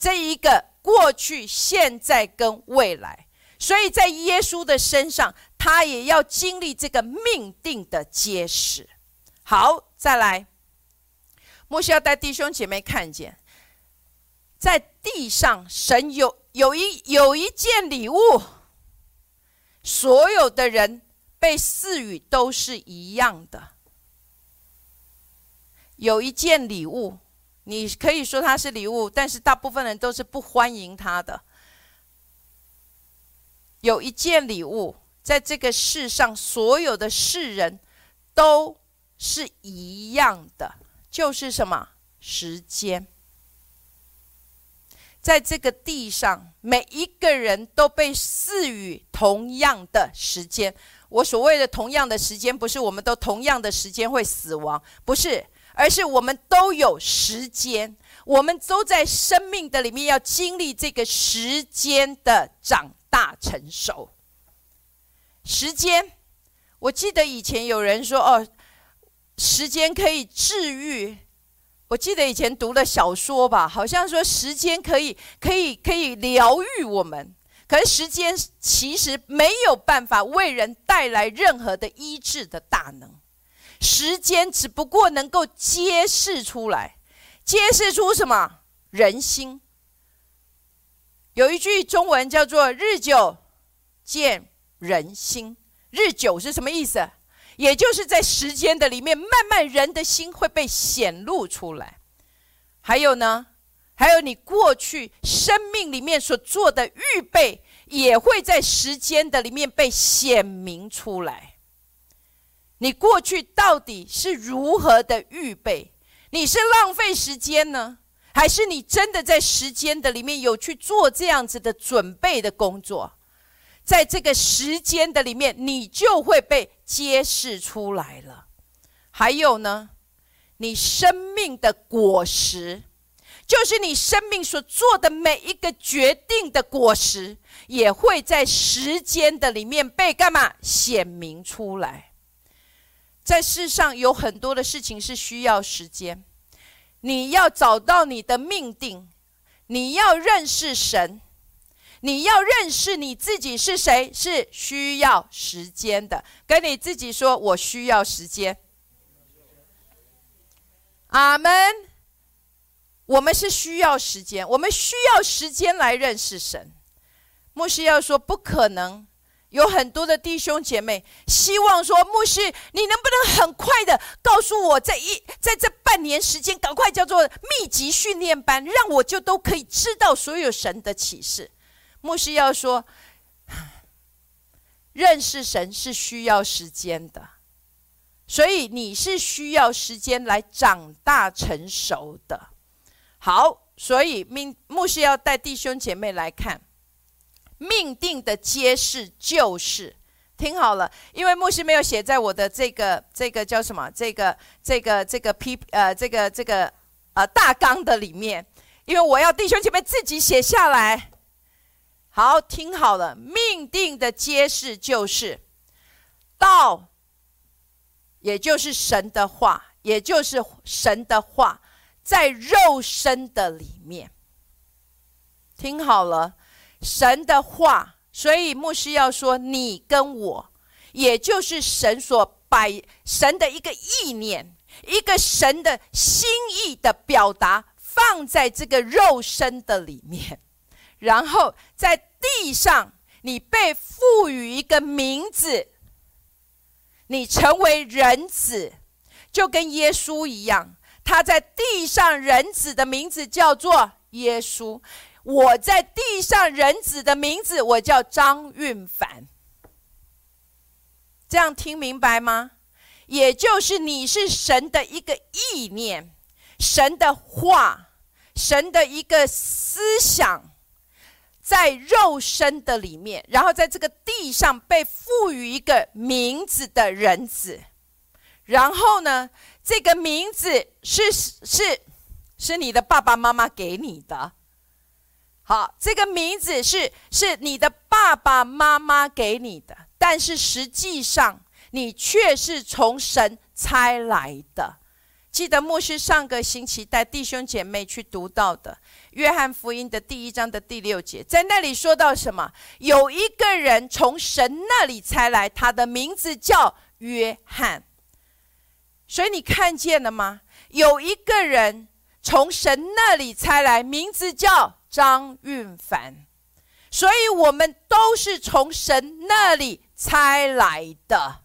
[0.00, 3.28] 这一个过去、现在跟未来。
[3.60, 5.32] 所以在耶稣的身上。
[5.64, 8.90] 他也要经历这个命定的揭示。
[9.44, 10.48] 好，再来，
[11.68, 13.38] 莫需要带弟兄姐妹看见，
[14.58, 18.42] 在地上，神有有一有一件礼物，
[19.84, 21.02] 所有的人
[21.38, 23.68] 被赐予都是一样的。
[25.94, 27.18] 有一件礼物，
[27.62, 31.44] 你可以说它是礼物，但是大部分人都是不欢迎它的。
[33.82, 34.96] 有一件礼物。
[35.22, 37.78] 在这个世上，所有的世人
[38.34, 38.76] 都
[39.18, 40.74] 是一样的，
[41.10, 43.06] 就是什么时间？
[45.20, 50.74] 在这个地上，每一个人都被赐予同样的时间。
[51.08, 64.10] 我所谓的同样的时间，不是我们都同样的时间会死亡，不是，而是我们都有时间，我们都在生命的里面要经历这个时间的长大成熟。
[65.44, 66.12] 时间，
[66.78, 68.46] 我记得以前有人说哦，
[69.36, 71.18] 时间可以治愈。
[71.88, 77.34] 我记得以前读的小说吧，好像说时间可以可以可以疗愈我们。
[77.68, 83.18] 可是时间其实没有办法为人带来任何的医治的大能。
[83.80, 86.96] 时间只不过能够揭示出来，
[87.44, 89.60] 揭示出什么人心。
[91.34, 93.38] 有一句中文叫做“日久
[94.04, 94.48] 见”。
[94.82, 95.56] 人心
[95.90, 97.08] 日久是什么意思？
[97.56, 102.00] 也就是在时间的里面，慢慢人的心会被显露出来。
[102.80, 103.46] 还有呢，
[103.94, 111.58] 还有你过去生命里面所做的预备，也会在时间的里面被显明出来。
[112.78, 115.92] 你过去到底是如何的预备？
[116.30, 117.98] 你是浪费时间呢，
[118.34, 123.12] 还是你真的在时间的里面有去做这样子的准备的工作？
[123.84, 128.46] 在这个时间的里面，你就会被揭示出来了。
[129.10, 129.90] 还有呢，
[130.58, 132.82] 你生命的果实，
[133.46, 142.12] 就是你生命所做的每一个决定的果实，也会在时间的里面被干嘛显明出来。
[143.24, 146.24] 在世上有很多的事情是需要时间，
[147.00, 149.08] 你要找到你的命定，
[149.66, 151.20] 你要认识神，
[152.02, 156.24] 你要认识你自己是谁，是需要时间的。
[156.46, 158.56] 跟你自己说，我需要时间。
[161.08, 161.52] 阿门。
[163.06, 166.72] 我们是需要时间，我们需要时间来认识神。
[167.52, 169.06] 牧师要说，不可能。
[169.50, 177.22] 有很多的弟兄姐妹希望说：“牧师，你能不能很快的告诉我，在一在这半年时间，赶快叫做
[177.60, 181.50] 密集训练班，让我就都可以知道所有神的启示。”
[182.02, 182.84] 牧师要说
[184.92, 187.26] ：“认识神是需要时间的，
[188.26, 192.48] 所以你是需要时间来长大成熟的。”
[193.18, 196.60] 好，所以命牧师要带弟兄姐妹来看。
[197.58, 199.94] 命定的揭示就是，
[200.36, 203.88] 听好了，因为牧师没有写在我的这个这个叫什么？
[203.92, 206.72] 这个这个这个 P 呃这个这个
[207.14, 208.44] 呃大纲的里面，
[208.86, 211.11] 因为我要弟兄姐妹自己写下来。
[212.14, 215.40] 好，听好了，命定的揭示就是
[216.36, 216.88] 道，
[218.20, 221.62] 也就是神的话，也就是神的话，
[222.02, 224.10] 在肉身的里面。
[225.56, 226.34] 听好了。
[226.82, 230.52] 神的话，所以牧师要说：“你跟我，
[230.92, 234.54] 也就是神所摆神的一个意念，
[234.86, 236.28] 一个神的心
[236.66, 240.40] 意的表达，放在这个肉身的里面，
[241.02, 242.92] 然后在地上，
[243.22, 245.66] 你被赋予一个名字，
[247.08, 248.72] 你成为人子，
[249.32, 254.80] 就跟耶稣一样，他在地上人子的名字叫做耶稣。”
[255.24, 259.28] 我在地上人子的名字，我叫张运凡。
[261.28, 262.52] 这样听明白吗？
[263.06, 265.16] 也就是你是神的一个
[265.54, 266.12] 意念，
[266.58, 267.90] 神的话，
[268.34, 270.51] 神的一个思想，
[271.42, 277.60] 在肉身的里面，然后在这个地上被赋予一个名字的人子。
[278.44, 279.28] 然后呢，
[279.62, 281.80] 这个名字是是
[282.38, 284.32] 是你的爸爸妈妈给你的。
[285.42, 294.76] 好，这个名字是是你的爸爸妈妈给你的，但是实际上你却是从神差来的。
[295.30, 298.78] 记得牧师上个星期带弟兄姐妹去读到的
[299.12, 302.52] 《约翰福音》的第一章的第六节，在那里说到什么？
[302.78, 307.82] 有一个人从神那里差来，他的名字叫约翰。
[309.08, 310.42] 所以你看见了吗？
[310.68, 311.88] 有一个人
[312.22, 314.78] 从神那里差来，名字叫。
[314.92, 316.26] 张运凡，
[316.90, 321.44] 所以我们都是从神那里猜来的。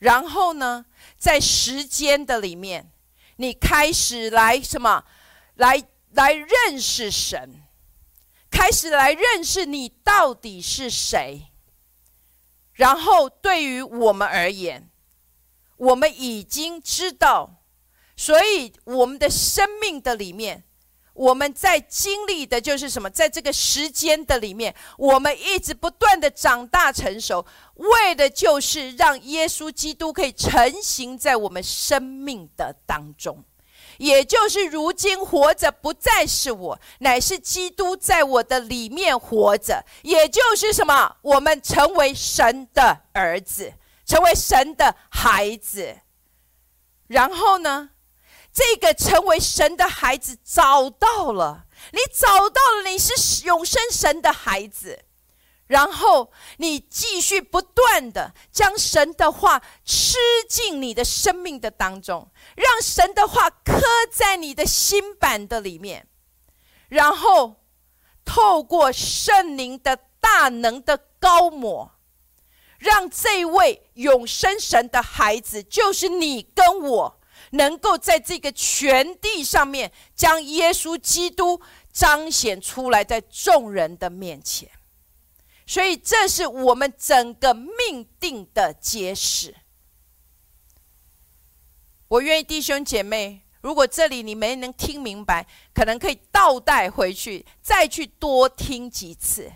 [0.00, 0.84] 然后呢，
[1.16, 2.92] 在时间的里面，
[3.36, 5.06] 你开始来什么？
[5.54, 5.82] 来
[6.14, 7.62] 来认识神，
[8.50, 11.52] 开始来认识你到底是谁。
[12.72, 14.90] 然后对于我们而言，
[15.76, 17.62] 我们已经知道，
[18.16, 20.64] 所以我们的生命的里面。
[21.14, 23.08] 我们在经历的就是什么？
[23.08, 27.46] 在这个时间的里面，我们一直不断的长大成熟，
[27.76, 33.44] 为的就是让耶稣基督可以成型在我们生命的当中。
[33.98, 39.84] 也就是如今活着不再是我，乃是基督在我的里面活着。
[40.02, 41.16] 也就是什么？
[41.22, 43.72] 我们成为神的儿子，
[44.04, 45.98] 成为神的孩子。
[47.06, 47.90] 然后呢？
[48.56, 55.04] 这个成为神的孩子找到了，你找到了，你是永生神的孩子，
[55.74, 60.16] 然后你继续不断的将神的话吃
[60.48, 66.06] 进你的生命的当中，让神的话刻在你的心板的里面，
[66.88, 67.56] 然后
[68.24, 71.90] 透过圣灵的大能的高抹，
[72.78, 77.20] 让这位永生神的孩子，就是你跟我。
[77.50, 81.60] 能够在这个全地上面将耶稣基督
[81.92, 84.68] 彰显出来，在众人的面前，
[85.66, 89.54] 所以这是我们整个命定的揭示。
[92.08, 99.50] 我愿意弟兄姐妹，如果这里你没能听明白，可能可以倒带回去，再去多听几次，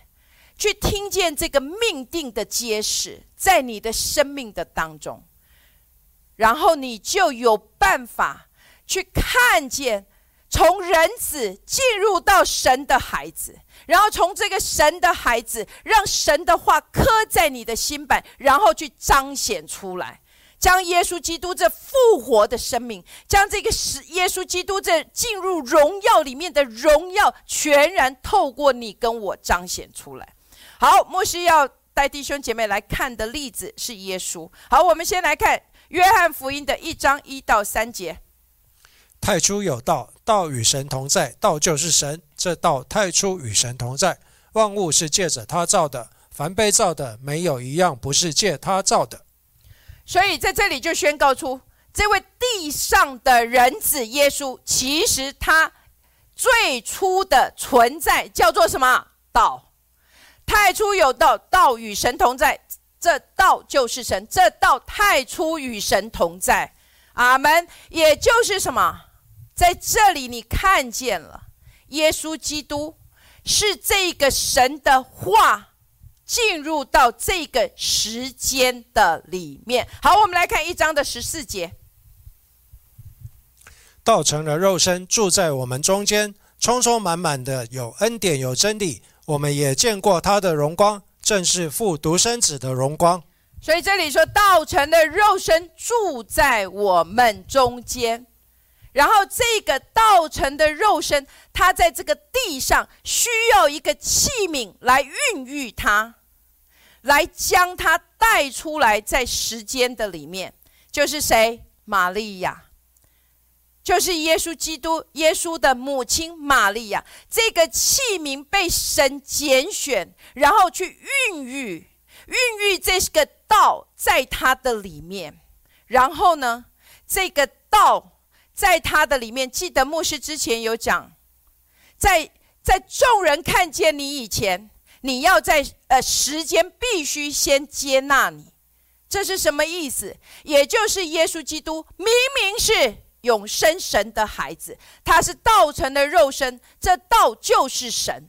[0.56, 5.24] 去听见这个命定的揭示，在你的生命的当中。
[6.36, 8.48] 然后你就有办法
[8.86, 10.06] 去看见，
[10.50, 20.20] 从人子进入到神的孩子，然后从这个神的孩子，让神的话刻在你的心板，然后去彰显出来。
[20.58, 30.34] 将耶稣基督这复活的生命，将这个使耶稣基督这进入荣耀里面的荣耀，全然透过你跟我彰显出来。
[30.80, 34.50] 好，牧师要带弟兄姐妹来看的例子是耶稣。
[34.68, 38.18] 好，我们先来看约翰福音的一章一到三节。
[39.20, 42.22] 太初有道，道与神同在，道就是神。
[42.36, 44.18] 这道太初与神同在，
[44.52, 49.24] 万物是借着他造的，凡被造的，没有一样不是借他造的。
[50.06, 51.60] 所以在这里就宣告出，
[51.92, 55.72] 这位地上的人子耶稣，其实他
[56.34, 59.08] 最初的存在叫做什么？
[59.32, 59.72] 道。
[60.46, 62.58] 太初有道，道与神同在，
[62.98, 64.26] 这道就是神。
[64.30, 66.72] 这道太初与神同在，
[67.14, 67.68] 阿门。
[67.90, 69.07] 也就是什么？
[69.58, 71.48] 在这里，你看见了
[71.88, 72.96] 耶稣基督
[73.44, 75.70] 是这个神的话
[76.24, 79.88] 进入到这个时间的里面。
[80.00, 81.72] 好，我们来看一章的十四节：
[84.04, 89.02] 道成了肉身，住在我们中间，充充满满的有恩典有真理。
[89.26, 93.20] 我们也见过他的荣光，正是父独生子的荣光。
[93.60, 98.24] 所以这里说，道成的肉身住在我们中间。
[98.98, 106.16] 然后，这个道成的肉身，它在这个地上需要一个器皿来孕育它，
[107.02, 110.52] 来将它带出来，在时间的里面，
[110.90, 111.62] 就是谁？
[111.84, 112.64] 玛利亚，
[113.84, 117.04] 就是耶稣基督，耶稣的母亲玛利亚。
[117.30, 120.98] 这个器皿被神拣选，然后去
[121.30, 121.86] 孕育，
[122.26, 122.36] 孕
[122.72, 125.38] 育这个道在它的里面。
[125.86, 126.64] 然后呢，
[127.06, 128.14] 这个道。
[128.58, 131.12] 在他的里面，记得牧师之前有讲，
[131.96, 132.28] 在
[132.60, 134.68] 在众人看见你以前，
[135.02, 138.52] 你要在呃时间必须先接纳你，
[139.08, 140.16] 这是什么意思？
[140.42, 148.28] 也就是耶稣基督明明是永生神的孩子，他是道成的肉身，这道就是神。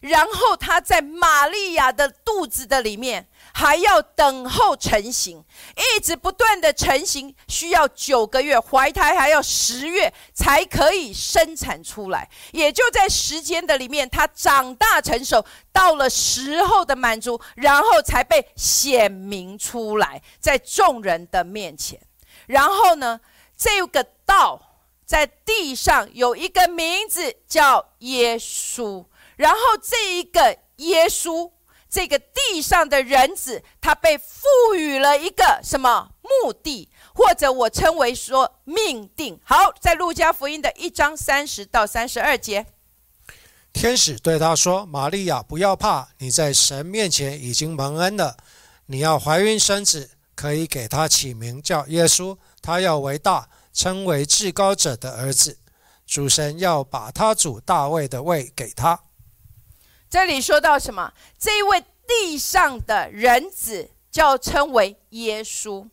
[0.00, 3.27] 然后他在玛利亚的肚子的里面
[3.58, 5.44] 还要等候成型，
[5.74, 12.30] 一直不断的成型，需要九个月，怀胎还要十月才可以生产出来。
[12.52, 22.00] 也就在时间的里面，他长大成熟，到了时候的满足，然后才被显明出来，在众人的面前。
[22.46, 23.18] 然后呢，
[23.56, 29.04] 这个道在地上有一个名字叫耶稣。
[29.34, 31.50] 然后这一个耶稣，
[31.90, 39.40] 这个地上的人子，他被赋予了一个什么目的，或者我称为说命定。
[39.42, 42.66] 好，在路加福音的一章三十到三十二节，
[43.72, 48.36] 天使对他说：“玛利亚，不要怕，你在神面前已经蒙恩了。
[48.86, 52.36] 你要怀孕生子，可以给他起名叫耶稣。
[52.60, 55.58] 他要为大，称为至高者的儿子。
[56.06, 59.00] 主神要把他主大卫的位给他。”
[60.10, 61.12] 这里说到什么？
[61.38, 65.86] 这一位地上的人子叫称为耶稣，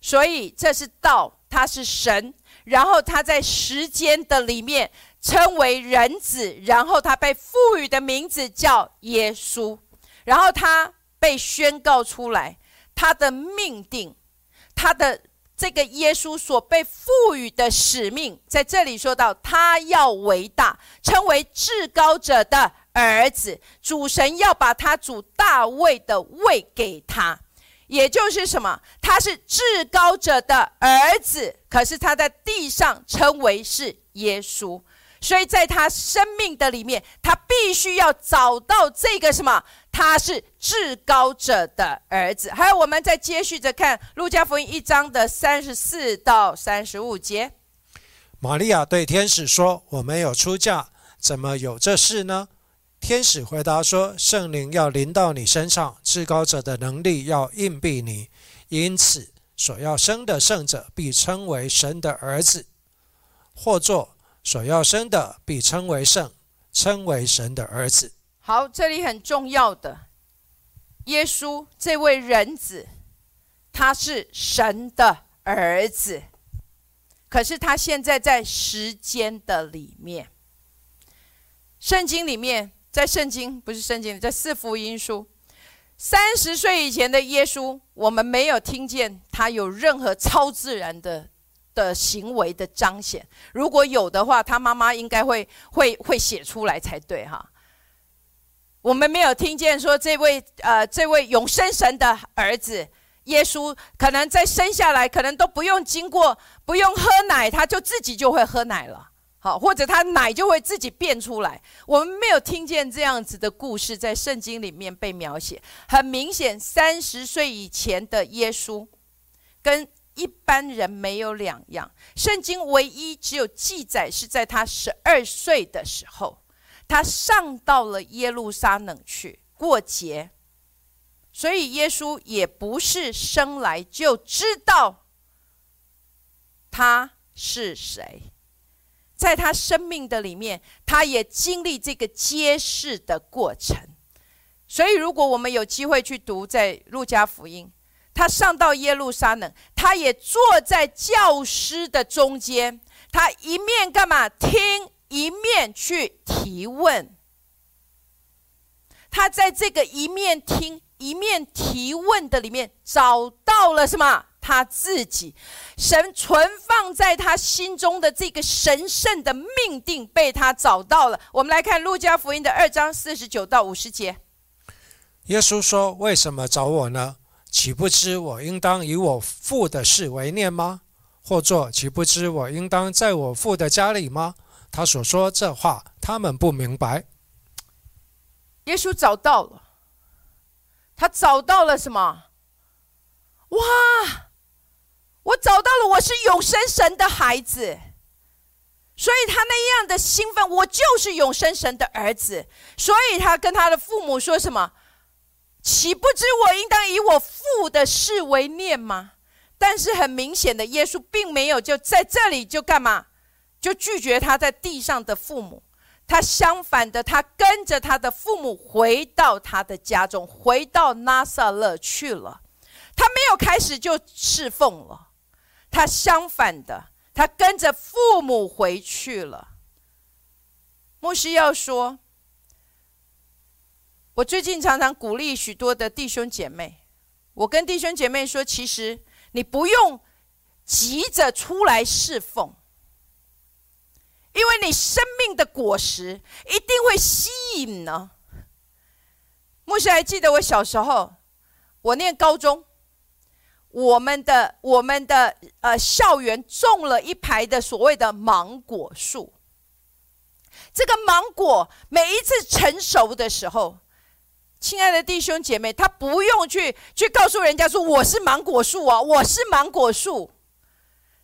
[0.00, 2.32] 所以这是道，他是神，
[2.64, 4.88] 然后他在时间的里面
[5.20, 9.76] 称为人子，然后他被赋予的名字叫耶稣，
[10.24, 12.56] 然后他被宣告出来，
[12.94, 14.14] 他的命定，
[14.76, 15.20] 他的
[15.56, 22.70] 这个耶稣所被赋予的使命，在这里说到，他要伟大，称为至高者的。
[22.94, 27.38] 儿子，主神要把他主大卫的位给他，
[27.88, 28.80] 也就是什么？
[29.02, 34.80] 他是至高者的儿子，可是他在地上称为是耶稣，
[35.20, 39.62] 所以在他生命的里面，他必须要找到这个什么？
[39.90, 42.50] 他是至高者的儿子。
[42.50, 47.52] 还有，我们再接续着看路加福音一章的三十四到三十五节。
[48.38, 50.88] 玛利亚对天使说：“我没有出嫁，
[51.18, 52.48] 怎么有这事呢？”
[53.04, 58.30] 天使回答说：“圣灵要临到你身上，至高者的能力要应庇你，
[58.70, 62.64] 因此所要生的圣者必称为神的儿子。
[63.54, 66.32] 或作所要生的必称为圣，
[66.72, 70.06] 称为神的儿子。”好，这里很重要的，
[71.04, 72.88] 耶稣这位人子，
[73.70, 76.22] 他是神的儿子，
[77.28, 80.30] 可是他现在在时间的里面，
[81.78, 82.72] 圣经里面。
[82.94, 85.26] 在圣经不是圣经，在四福音书，
[85.96, 91.28] 三十岁以前的耶稣，我们没有听见他有任何超自然的
[91.74, 93.26] 的行为的彰显。
[93.52, 97.44] 如果有的话，他妈妈应该会会会写出来才对哈。
[98.80, 102.86] 我们没有听见说这位呃这位永生神的儿子
[103.24, 109.10] 耶稣可能在生下来，可能都不用经过，不用喝奶，他就自己就会喝奶了。
[109.44, 111.60] 好，或者他奶就会自己变出来。
[111.86, 115.62] 我们没有听见这样子的故事在圣经里面被描写。
[115.86, 118.88] 很明显，三十岁以前的耶稣
[119.60, 121.94] 跟一般人没有两样。
[122.16, 126.42] 圣经唯一只有记载是在他十二岁的时候，
[126.88, 130.30] 他上到了耶路撒冷去过节。
[131.30, 135.04] 所以耶稣也不是生来就知道
[136.70, 138.30] 他是谁。
[139.16, 143.76] 在他生命的里面，他也经历这个揭示的过程。
[144.66, 147.70] 所以，如果我们有机会去读在路加福音，
[148.12, 152.80] 他上到耶路撒冷，他也坐在教师的中间，
[153.12, 157.14] 他一面干嘛听，一面去提问。
[159.10, 164.26] 他在这个一面听一面提问的里面，找到了什么？
[164.46, 165.34] 他自己，
[165.78, 171.18] 神存放在他心中的这个神圣的命定被他找到了。
[171.32, 174.18] 我们来看路加福音的二章四十九到五十节。
[175.28, 177.16] 耶稣说：“为什么找我呢？
[177.50, 180.82] 岂不知我应当以我父的事为念吗？
[181.22, 184.34] 或作岂不知我应当在我父的家里吗？”
[184.70, 187.06] 他所说这话，他们不明白。
[188.64, 189.62] 耶稣找到了，
[190.94, 192.24] 他找到了什么？
[193.48, 194.23] 哇！
[195.24, 197.78] 我找到了，我是永生神的孩子，
[198.96, 202.46] 所以他那样的兴奋，我就是永生神的儿子，
[202.76, 204.72] 所以他跟他的父母说什么？
[205.62, 209.12] 岂不知我应当以我父的事为念吗？
[209.56, 213.06] 但是很明显的，耶稣并没有就在这里就干嘛，
[213.60, 215.62] 就拒绝他在地上的父母，
[216.06, 222.42] 他相反的，他跟着他的父母回到他的家中，回到拿撒勒去了，
[222.94, 225.03] 他没有开始就侍奉了。
[225.74, 229.56] 他相反的，他跟着父母回去了。
[231.00, 231.98] 牧师要说，
[234.14, 236.86] 我最近常常鼓励许多的弟兄姐妹，
[237.34, 239.98] 我跟弟兄姐妹说，其实你不用
[240.64, 242.54] 急着出来侍奉，
[244.32, 248.12] 因为你生命的果实一定会吸引呢。
[249.64, 251.16] 牧师还记得我小时候，
[251.82, 252.64] 我念高中。
[253.74, 259.32] 我们的我们的呃校园种了一排的所谓的芒果树，
[260.72, 263.78] 这个芒果每一次成熟的时候，
[264.60, 270.30] 亲爱的弟兄姐妹，他不用去去告诉人家说我是芒果树啊，我是芒果树，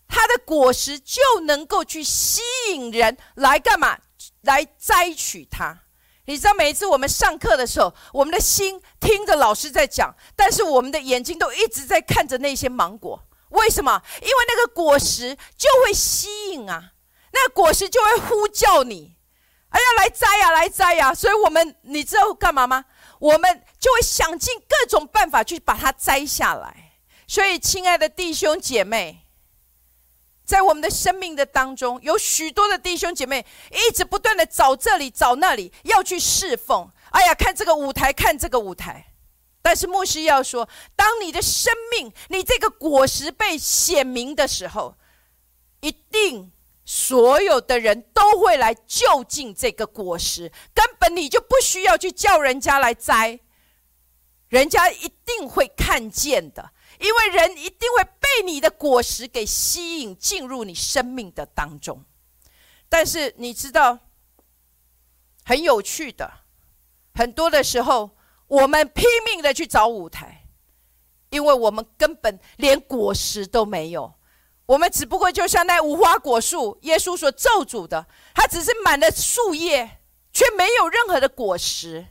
[0.08, 2.40] 它的果实就能够去吸
[2.72, 3.96] 引人来干嘛？
[4.40, 5.84] 来摘取它。
[6.26, 13.20] 你知道每一次我们上课的时候，我们的心听着老师在讲，但是我们的眼睛都一直在看着那些芒果。
[13.50, 14.00] 为什么？
[14.20, 16.92] 因为那个果实就会吸引啊，
[17.32, 19.16] 那果实就会呼叫你，
[19.70, 21.12] 哎呀，来摘呀，来摘呀。
[21.12, 22.84] 所以我们你知道干嘛吗？
[23.18, 26.92] 我们就会想尽各种办法去把它摘下来。
[27.26, 29.26] 所以，亲爱的弟兄姐妹。
[30.50, 36.90] 在我们的生命的当中，有许多的弟兄姐妹一直不断的找这里找那里，要去侍奉。
[37.12, 39.12] 哎呀，看这个舞台，看这个舞台。
[39.62, 44.96] 但是牧师要说，当你的生命，你这个果实被显明的时候，
[45.82, 46.50] 一定
[46.84, 53.38] 所有的人都会来就近这个果实，根本你就不需要去叫人家来摘，
[54.48, 56.72] 人家一定会看见的。
[57.00, 62.04] 因为人一定会被你的果实给吸引进入你生命的当中，
[62.90, 63.98] 但是你知道，
[65.44, 66.30] 很有趣的，
[67.14, 68.10] 很多的时候
[68.46, 70.46] 我们拼命的去找舞台，
[71.30, 74.14] 因为我们根本连果实都没有，
[74.66, 80.02] 我们只不过就像那无花果树，耶稣所咒诅的，它只是满了树叶，
[80.34, 82.08] 却没有任何的果实。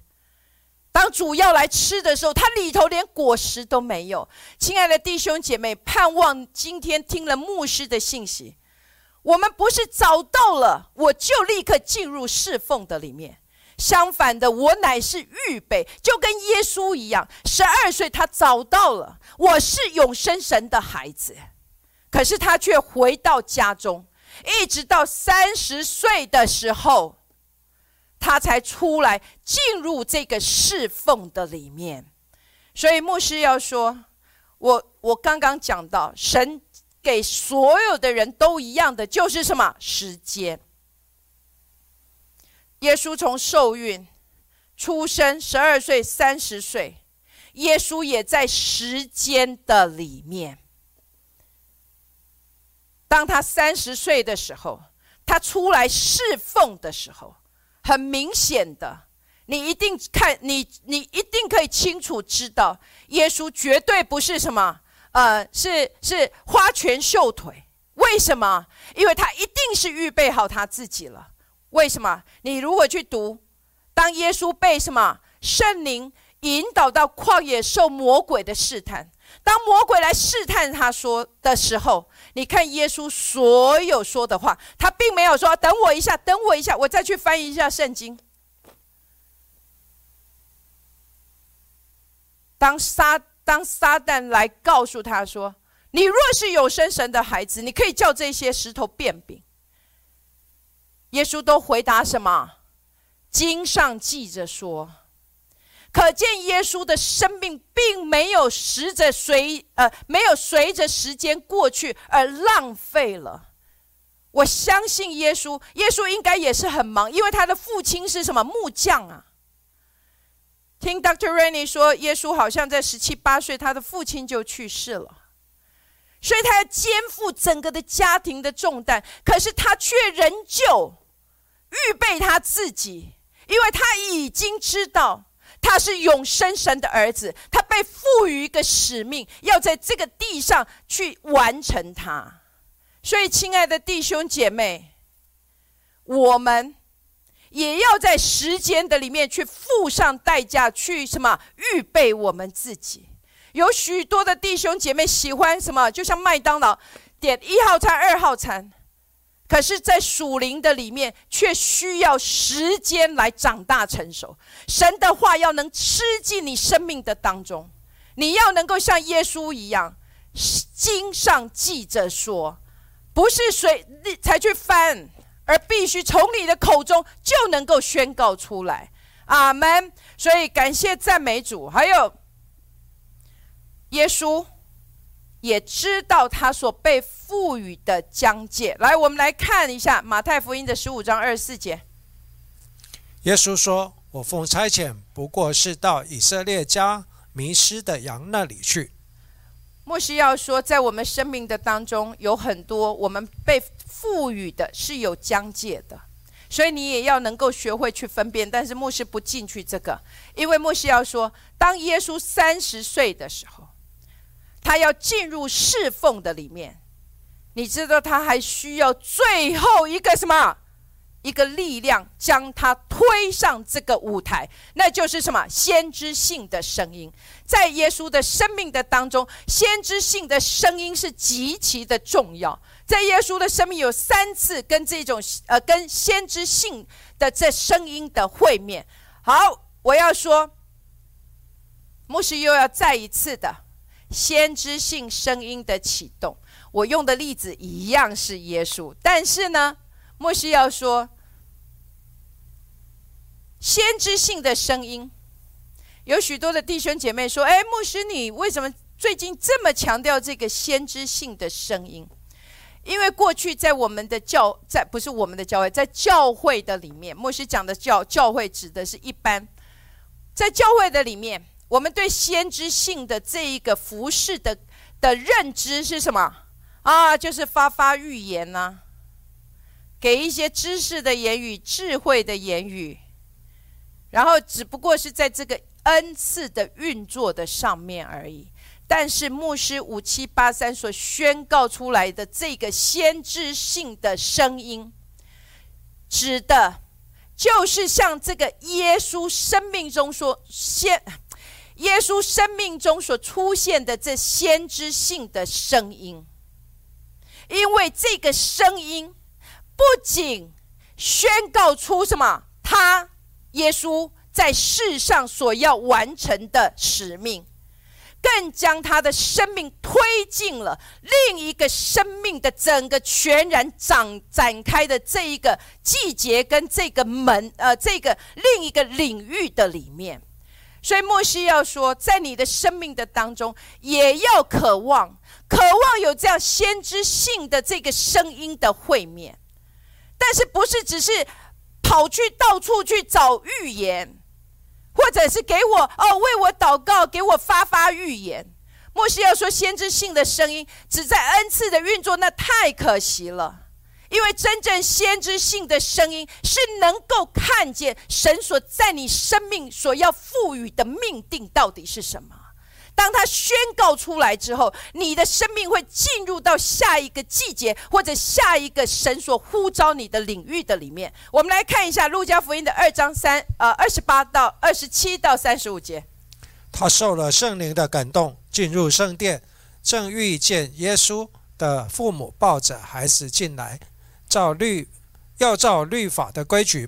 [0.92, 4.28] 当主要来吃的时候，它里头连果实都没有。
[4.58, 8.58] 亲爱的弟兄姐妹，盼望今天听了牧师的信息，
[9.22, 13.38] 我们不是找到了我就立刻进入侍奉的里面。
[13.78, 21.38] 相反的，我乃是预备，就跟耶稣一样，十二岁他找到了我是永生神的孩子，
[22.12, 24.06] 可是他却回到家中，
[24.62, 27.19] 一直到三十岁的时候。
[28.20, 32.06] 他才出来进入这个侍奉的里面，
[32.76, 34.06] 所以牧师要说：
[34.58, 36.62] 我我刚刚讲到，神
[37.02, 40.60] 给所有的人都一样的，就是什么时间？
[42.80, 44.08] 耶稣从受孕、
[44.76, 46.98] 出生、十二岁、三十岁，
[47.54, 50.60] 耶稣也在时间的里面。
[53.08, 54.82] 当他三十岁的时候，
[55.26, 57.36] 他出来侍奉的时候，
[57.82, 59.08] 很明显的，
[59.46, 62.78] 你一定看你，你一定可以清楚知道，
[63.08, 64.80] 耶稣绝对不是什么，
[65.12, 67.64] 呃，是是花拳绣腿。
[67.96, 68.66] 为什么？
[68.96, 71.30] 因为他一定是预备好他自己了。
[71.72, 72.24] 为什么？
[72.44, 73.38] 你如果去读，
[73.94, 79.12] 当耶稣被什么圣灵引导到旷野受魔鬼的试探。
[79.44, 82.10] 当魔鬼来试探他说的时候，
[82.40, 88.18] 你看耶稣所有说的话，他并没有说“等我一下，等我一下，我再去翻译一下圣经”。
[92.58, 95.54] 当撒当撒旦来告诉他说
[95.92, 99.44] ：“你若是有生神的孩子，你可以叫这些石头变饼。”
[101.12, 102.52] 耶稣都回答什么？
[103.30, 104.90] 经上记着说。
[105.92, 113.48] 可见耶稣的生命并没有随着随呃没有随着时间过去而浪费了。
[114.32, 119.26] 我相信耶稣，耶稣应该也是很忙，因为他的父亲是什么木匠啊？
[120.80, 121.32] 听 Dr.
[121.32, 125.24] Rennie 说，耶稣好像在十七八岁，他的父亲就去世了，
[126.22, 129.04] 所以他要肩负整个的家庭的重担。
[129.26, 130.94] 可是他却仍旧
[131.72, 133.16] 预备他自己，
[133.48, 135.26] 因为他已经知道。
[135.62, 142.42] 他是永生神的儿子，他被赋予一个使命，要在这个地上去完成它。
[143.04, 144.96] 所以，亲爱的弟兄姐妹，
[146.04, 146.76] 我们
[147.50, 151.40] 也要在时间的里面去付上代价，去什么
[151.74, 153.10] 预备我们自己。
[153.54, 156.78] 有许多的弟兄姐妹喜欢什么，就像麦当劳
[157.20, 158.72] 点一号餐、二号餐。
[159.50, 164.38] 可是，在属灵的里面，却需要时间来长大成熟。
[164.68, 167.68] 神的话要能吃进你生命的当中，
[168.14, 169.96] 你要能够像耶稣一样，
[170.76, 172.60] 经上记着说，
[173.12, 173.84] 不是谁
[174.22, 175.10] 才去翻，
[175.46, 178.92] 而必须从你的口中就能够宣告出来。
[179.26, 179.92] 阿门。
[180.16, 182.14] 所以，感谢赞美主，还有
[183.90, 184.46] 耶稣。
[185.42, 188.76] 也知道他所被赋予的疆界。
[188.80, 191.82] 来，我们来看一下马太福音的十五章二十四节。
[193.24, 198.92] 耶稣说：“我奉差遣，不过是到以色列家迷失的羊那里去。”
[199.86, 206.00] 莫西要说，在我们生命的当中，有很多我们被赋予的是有疆界的，
[206.50, 208.52] 所以你也要能够学会去分辨。
[208.52, 210.02] 但是牧师不进去这个，
[210.36, 213.69] 因为牧师要说，当耶稣三十岁的时候。
[214.62, 216.82] 他要进入侍奉的里面，
[217.54, 220.58] 你知道他还需要最后一个什么？
[221.22, 225.46] 一个力量将他推上这个舞台，那就是什么？
[225.50, 227.12] 先知性的声音，
[227.46, 232.58] 在耶稣的生命的当中，先知性的声音是极其的重要。
[232.86, 236.88] 在耶稣的生命有三次跟这种呃跟先知性
[237.18, 238.88] 的这声音的会面。
[239.22, 240.50] 好，我要说，
[242.08, 243.54] 牧师又要再一次的。
[244.12, 246.36] 先知性声音的启动，
[246.72, 249.78] 我用的例子一样是耶稣，但是呢，
[250.18, 251.10] 莫西要说，
[253.60, 255.12] 先知性的声音，
[256.06, 262.08] 有许多的弟兄姐妹说：“哎，牧师，你为什么最近这么强调这个先知性的声音？
[262.84, 269.48] 因为过去在我们的教，在不是我们的教会，在教会的里面，牧师讲的教教会指的是一般，
[270.34, 274.58] 在教会的里面。”我们对先知性的这一个服饰的
[275.00, 276.36] 的认知是什么
[276.82, 277.16] 啊？
[277.16, 278.80] 就是发发预言呐，
[280.00, 282.98] 给一些知识的言语、智慧的言语，
[284.10, 288.48] 然后只不过是在这个恩赐的运作的上面而已。
[288.88, 294.92] 但是牧师五七八三所宣告出来的这个先知性的声音，
[296.10, 296.82] 指的
[297.36, 301.00] 就是像这个耶稣生命中说先。
[301.80, 306.26] 耶稣生命中所出现的这先知性的声音，
[307.50, 309.14] 因为这个声音
[309.78, 310.54] 不仅
[310.98, 313.10] 宣告出什么，他
[313.52, 317.46] 耶稣在世上所要完成的使命，
[318.22, 319.94] 更将他的生命推
[320.30, 330.22] 进了另一个生命的整个全然展展开的这一个季节跟这个门，呃，这个另一个领域的里面。
[330.82, 335.18] 所以，莫西要说，在你的生命的当中，也要渴望，
[335.48, 339.38] 渴望有这样先知性的这个声音的会面，
[340.18, 341.12] 但是不是只是
[341.82, 344.18] 跑去到处去找预言，
[344.94, 348.46] 或者是给我哦为我祷告，给我发发预言。
[348.94, 353.59] 莫西要说先知性的声音只在恩赐的运作，那太可惜了。
[354.10, 362.36] 因为真正先知性的声音是能够看见神所在你生命所要赋予的命定到底是什么。
[362.96, 371.14] 当他宣告出来之后，你的生命会进入到下一个季节或者下一个神所呼召你的领域的里面。
[371.32, 376.04] 我们来看一下路加福音的二章三呃二十八到二十七到三十五节。
[376.74, 379.42] 他受了圣灵的感动，进入圣殿，
[379.82, 383.80] 正遇见耶稣的父母抱着孩子进来。
[384.30, 384.88] 照律，
[385.40, 386.88] 要照律法的规矩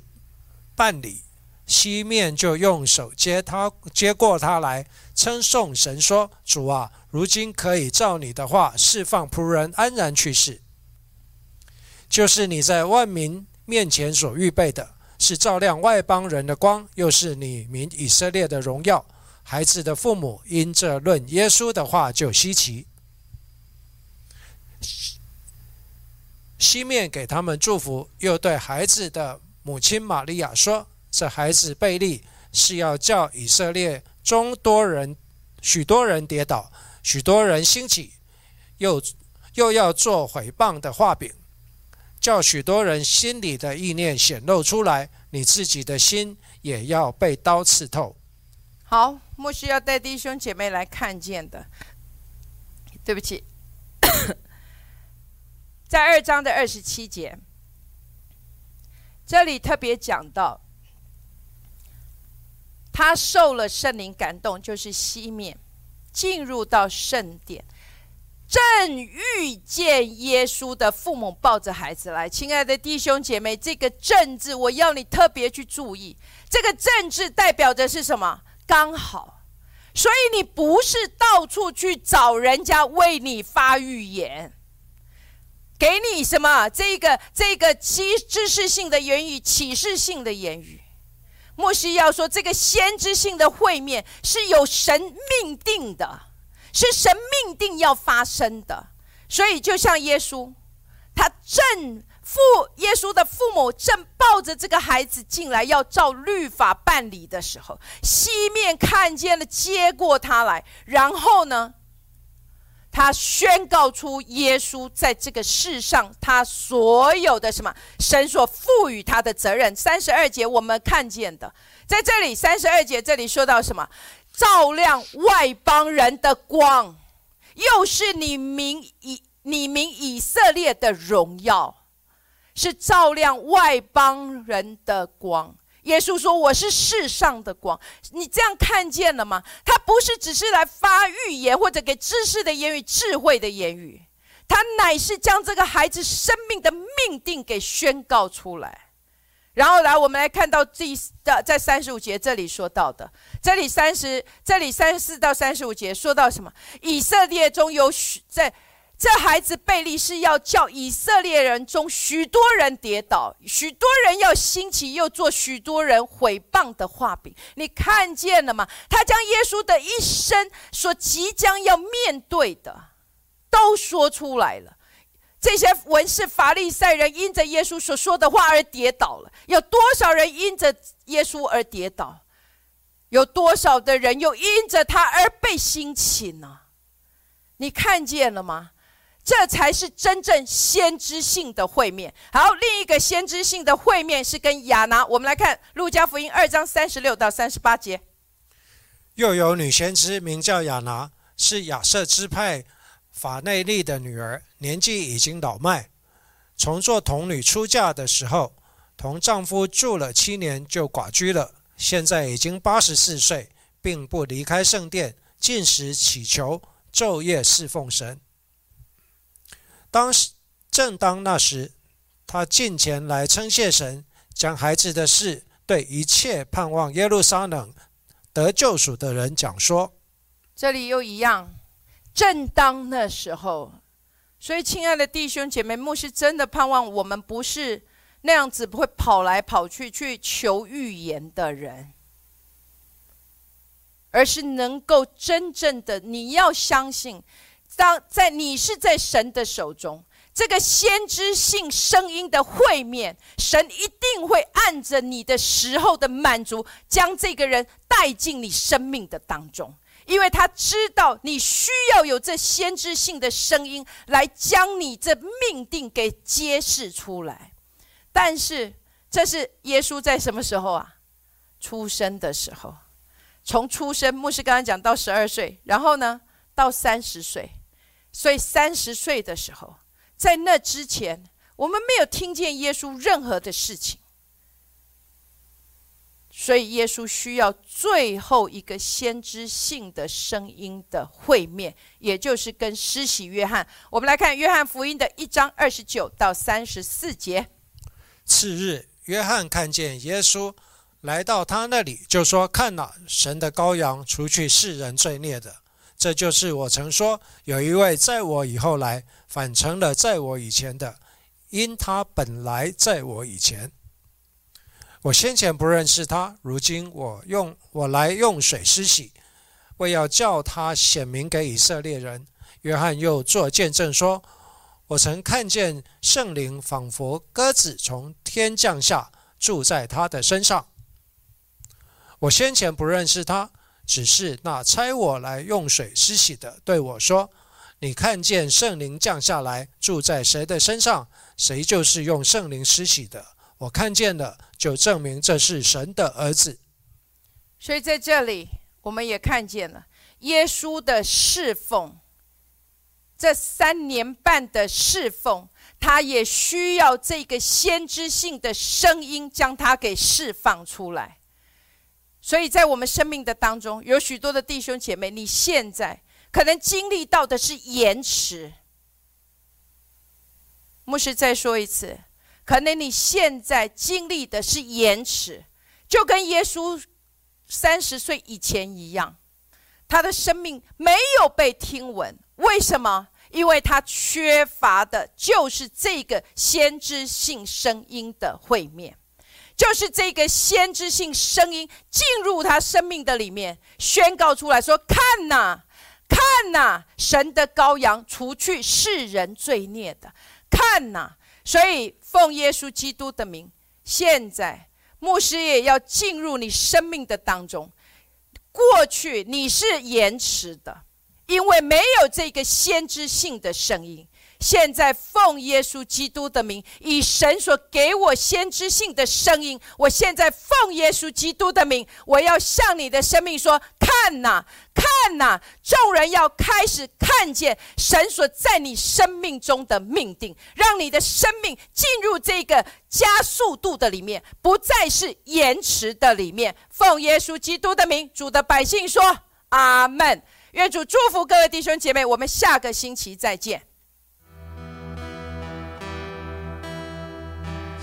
[0.76, 1.24] 办理。
[1.66, 4.86] 西面就用手接他，接过他来，
[5.16, 10.62] 称颂神说：“主啊，如今可以照你的话释放仆人安然去世。
[12.10, 19.06] 就是你在万民面前所预备的，是照亮外邦人的光，又是你民以色列的荣耀。”
[19.44, 22.86] 孩子的父母因这论耶稣的话就稀奇。
[26.62, 35.18] 西面给他们祝福，又对孩子的母亲玛利亚说：“这孩子贝利是要叫以色列中多人、
[35.60, 38.14] 许多人跌倒，许多人兴起，
[38.78, 39.02] 又
[39.56, 41.34] 又要做毁谤的画饼，
[42.20, 45.10] 叫许多人心里的意念显露出来。
[45.32, 48.16] 你自己的心也要被刀刺透。”
[48.86, 51.66] 好，莫需要带弟兄姐妹来看见的。
[53.04, 53.44] 对不起。
[55.92, 57.38] 在二章的二十七节，
[59.28, 60.62] 这里特别讲到，
[62.94, 65.58] 他受了圣灵感动，就是西面
[66.14, 67.62] 进入到圣殿，
[68.48, 72.30] 正遇见耶稣的父母抱着孩子来。
[72.30, 76.16] 亲爱的弟兄姐妹，这个“正”字，我要你特别去注意，
[76.50, 78.42] 这个“正”字代表着是什么？
[78.66, 79.42] 刚好，
[79.94, 84.54] 所以你不是到处去找人家为你发预言。
[85.82, 86.70] 给你什么？
[86.70, 90.80] 这个这个知知识性的言语，启示性的言语。
[91.56, 96.22] 莫西要说，这个先知性的会面是有神命定的，
[96.72, 98.90] 是神命定要发生的。
[99.28, 100.54] 所以，就像耶稣，
[101.16, 102.40] 他正父
[102.76, 111.74] 耶稣的父母正抱着这个孩子进来，要照律法办理的时候，西面看见了，接过他来，然后呢？
[112.92, 119.74] 他宣告出耶稣在这个世上，他所有的什么神所赋予他的责任。
[119.76, 121.54] 三十二节我们看见的，
[121.88, 123.88] 在这里三十二节这里说到什么？
[124.34, 126.96] 照亮外邦人的光，
[127.56, 131.84] 又是你民以你民以色列的荣耀，
[132.56, 135.56] 是照亮外邦人的光。
[135.84, 137.80] 耶稣说：“我是世上的光。”
[138.12, 139.44] 你这样看见了吗？
[139.66, 144.02] 他不是只是来发预言或者给知识的言语、智慧的言语，
[144.48, 148.90] 他乃是将这个孩子生命的命定给宣告出来。
[149.54, 153.12] 然后来，我们来看到第的在三十五节这里说到的，
[153.42, 156.54] 这里三十，这里三十四到三十五节说到什么？
[156.82, 158.54] 以色列中有许在。
[159.02, 167.34] 这孩子贝利是要叫以色列人中许多人跌倒，许多人要兴起，又做许多人毁谤的画饼。
[167.56, 168.68] 你看见了吗？
[168.88, 172.80] 他将耶稣的一生所即将要面对的，
[173.50, 174.78] 都说出来了。
[175.40, 180.76] 这些文士法利赛人因着耶稣所说的话而跌倒了，有多少人因着
[181.06, 182.20] 耶稣而跌倒？
[183.10, 186.60] 有多少的人又因着他而被兴起呢？
[187.58, 188.74] 你看见了吗？
[189.24, 192.14] 这才是真正先知性的会面。
[192.34, 195.06] 好，另一个先知性的会面是跟亚拿。
[195.06, 198.02] 我们来看路加福音二章三十六到三十八节。
[199.16, 202.64] 又有女先知名叫亚拿，是亚瑟支派
[203.12, 205.90] 法内利的女儿，年纪已经老迈。
[206.58, 208.54] 从做童女出嫁的时候，
[208.98, 211.54] 同丈夫住了七年就寡居了。
[211.78, 213.50] 现在已经八十四岁，
[213.82, 216.62] 并不离开圣殿，进食祈求，
[216.94, 218.20] 昼夜侍奉神。
[219.92, 220.32] 当时，
[220.72, 221.74] 正当那时，
[222.26, 227.74] 他进前来称谢神，将孩子的事对一切盼望耶路撒冷
[228.32, 229.94] 得救赎的人讲说。
[230.56, 231.54] 这里又一样，
[232.14, 233.74] 正当那时候，
[234.40, 237.86] 所以亲爱的弟兄姐妹，牧师真的盼望我们不是
[238.22, 241.92] 那样子会跑来跑去去求预言的人，
[244.12, 247.22] 而是能够真正的，你要相信。
[247.76, 250.04] 当在你是在神的手中，
[250.34, 259.74] 这个先知性声音的会面，神一定会按着你的时候的满足，将这个人带进你生命的当中，
[260.06, 265.16] 因为他知道你需要有这先知性的声音来将你这
[265.50, 267.52] 命定给揭示出来。
[268.14, 268.74] 但是，
[269.10, 270.96] 这是耶稣在什么时候啊？
[271.60, 272.76] 出生的时候，
[273.44, 276.20] 从出生，牧师刚刚讲到十二岁，然后呢，
[276.56, 277.52] 到三十岁，
[278.12, 279.76] 所以三十岁的时候。
[280.18, 281.24] 在那之前，
[281.56, 284.00] 我们没有听见耶稣任何的事情，
[286.30, 293.68] 所以耶稣需要最后一个先知性的声音的会面，也就是跟施洗约翰。
[293.90, 297.50] 我们来看约翰福音的一章二十九到三十四节。
[298.24, 300.54] 次日，约翰看见耶稣
[301.02, 305.61] 来到他那里，就说：“看哪，神的羔羊，除去世人罪孽的。”
[306.02, 310.98] 这就是我曾说，有一位在我以后来，反成了在我以前的，
[311.52, 313.72] 因他本来在我以前。
[315.04, 319.14] 我先前不认识他，如今我用我来用水施洗，
[319.78, 322.26] 为要叫他显明给以色列人。
[322.62, 324.24] 约翰又作见证说
[324.90, 330.66] ：“我曾看见圣灵仿佛鸽子从天降下，住在他的身上。
[332.22, 333.52] 我先前不认识他。”
[333.92, 337.30] 只是那差我来用水施洗的对我说
[337.80, 343.36] ：“你看见圣灵降下来住在谁的身上，谁就是用圣灵施洗的。
[343.58, 346.58] 我看见了，就证明这是神的儿子。”
[347.60, 348.48] 所以在这里，
[348.84, 349.88] 我们也看见了
[350.20, 352.00] 耶稣的侍奉。
[353.18, 355.50] 这三年半的侍奉，
[355.82, 361.18] 他也需要这个先知性的声音将他给释放出来。
[362.22, 366.02] 所以在我们生命的当中，有许多的弟兄姐妹，你现在
[366.32, 368.54] 可能经历到的是延迟。
[370.86, 372.00] 牧师再说一次，
[372.46, 375.44] 可能你现在经历的是延迟，
[375.88, 376.82] 就跟耶稣
[377.48, 379.18] 三十岁以前一样，
[379.88, 382.18] 他的生命没有被听闻。
[382.36, 383.08] 为什么？
[383.32, 388.98] 因为他缺乏的就是这个先知性声音的会面。
[389.62, 394.98] 就是这个先知性声音进入他生命的里面，宣告出来说：“看
[395.28, 395.62] 呐，
[396.10, 400.12] 看呐，神的羔羊，除去世人罪孽的，
[400.50, 401.12] 看呐。”
[401.46, 403.52] 所以奉耶稣基督的名，
[403.84, 407.72] 现在牧师也要进入你生命的当中。
[408.52, 410.82] 过去你是延迟的，
[411.28, 414.08] 因为没有这个先知性的声音。
[414.42, 425.40] 现在奉耶稣基督的名，以神所给我先知性的声音，我现在奉耶稣基督的名，我要向你的生命说：看呐，看呐！
[425.64, 436.56] 众人要开始看见神所在你生命中的命定，让你的生命进入这个加速度的里面，不再是延迟的里面。
[436.70, 439.20] 奉耶稣基督的名，主的百姓说：
[439.50, 440.24] 阿门。
[440.54, 443.71] 愿主祝福各位弟兄姐妹，我们下个星期再见。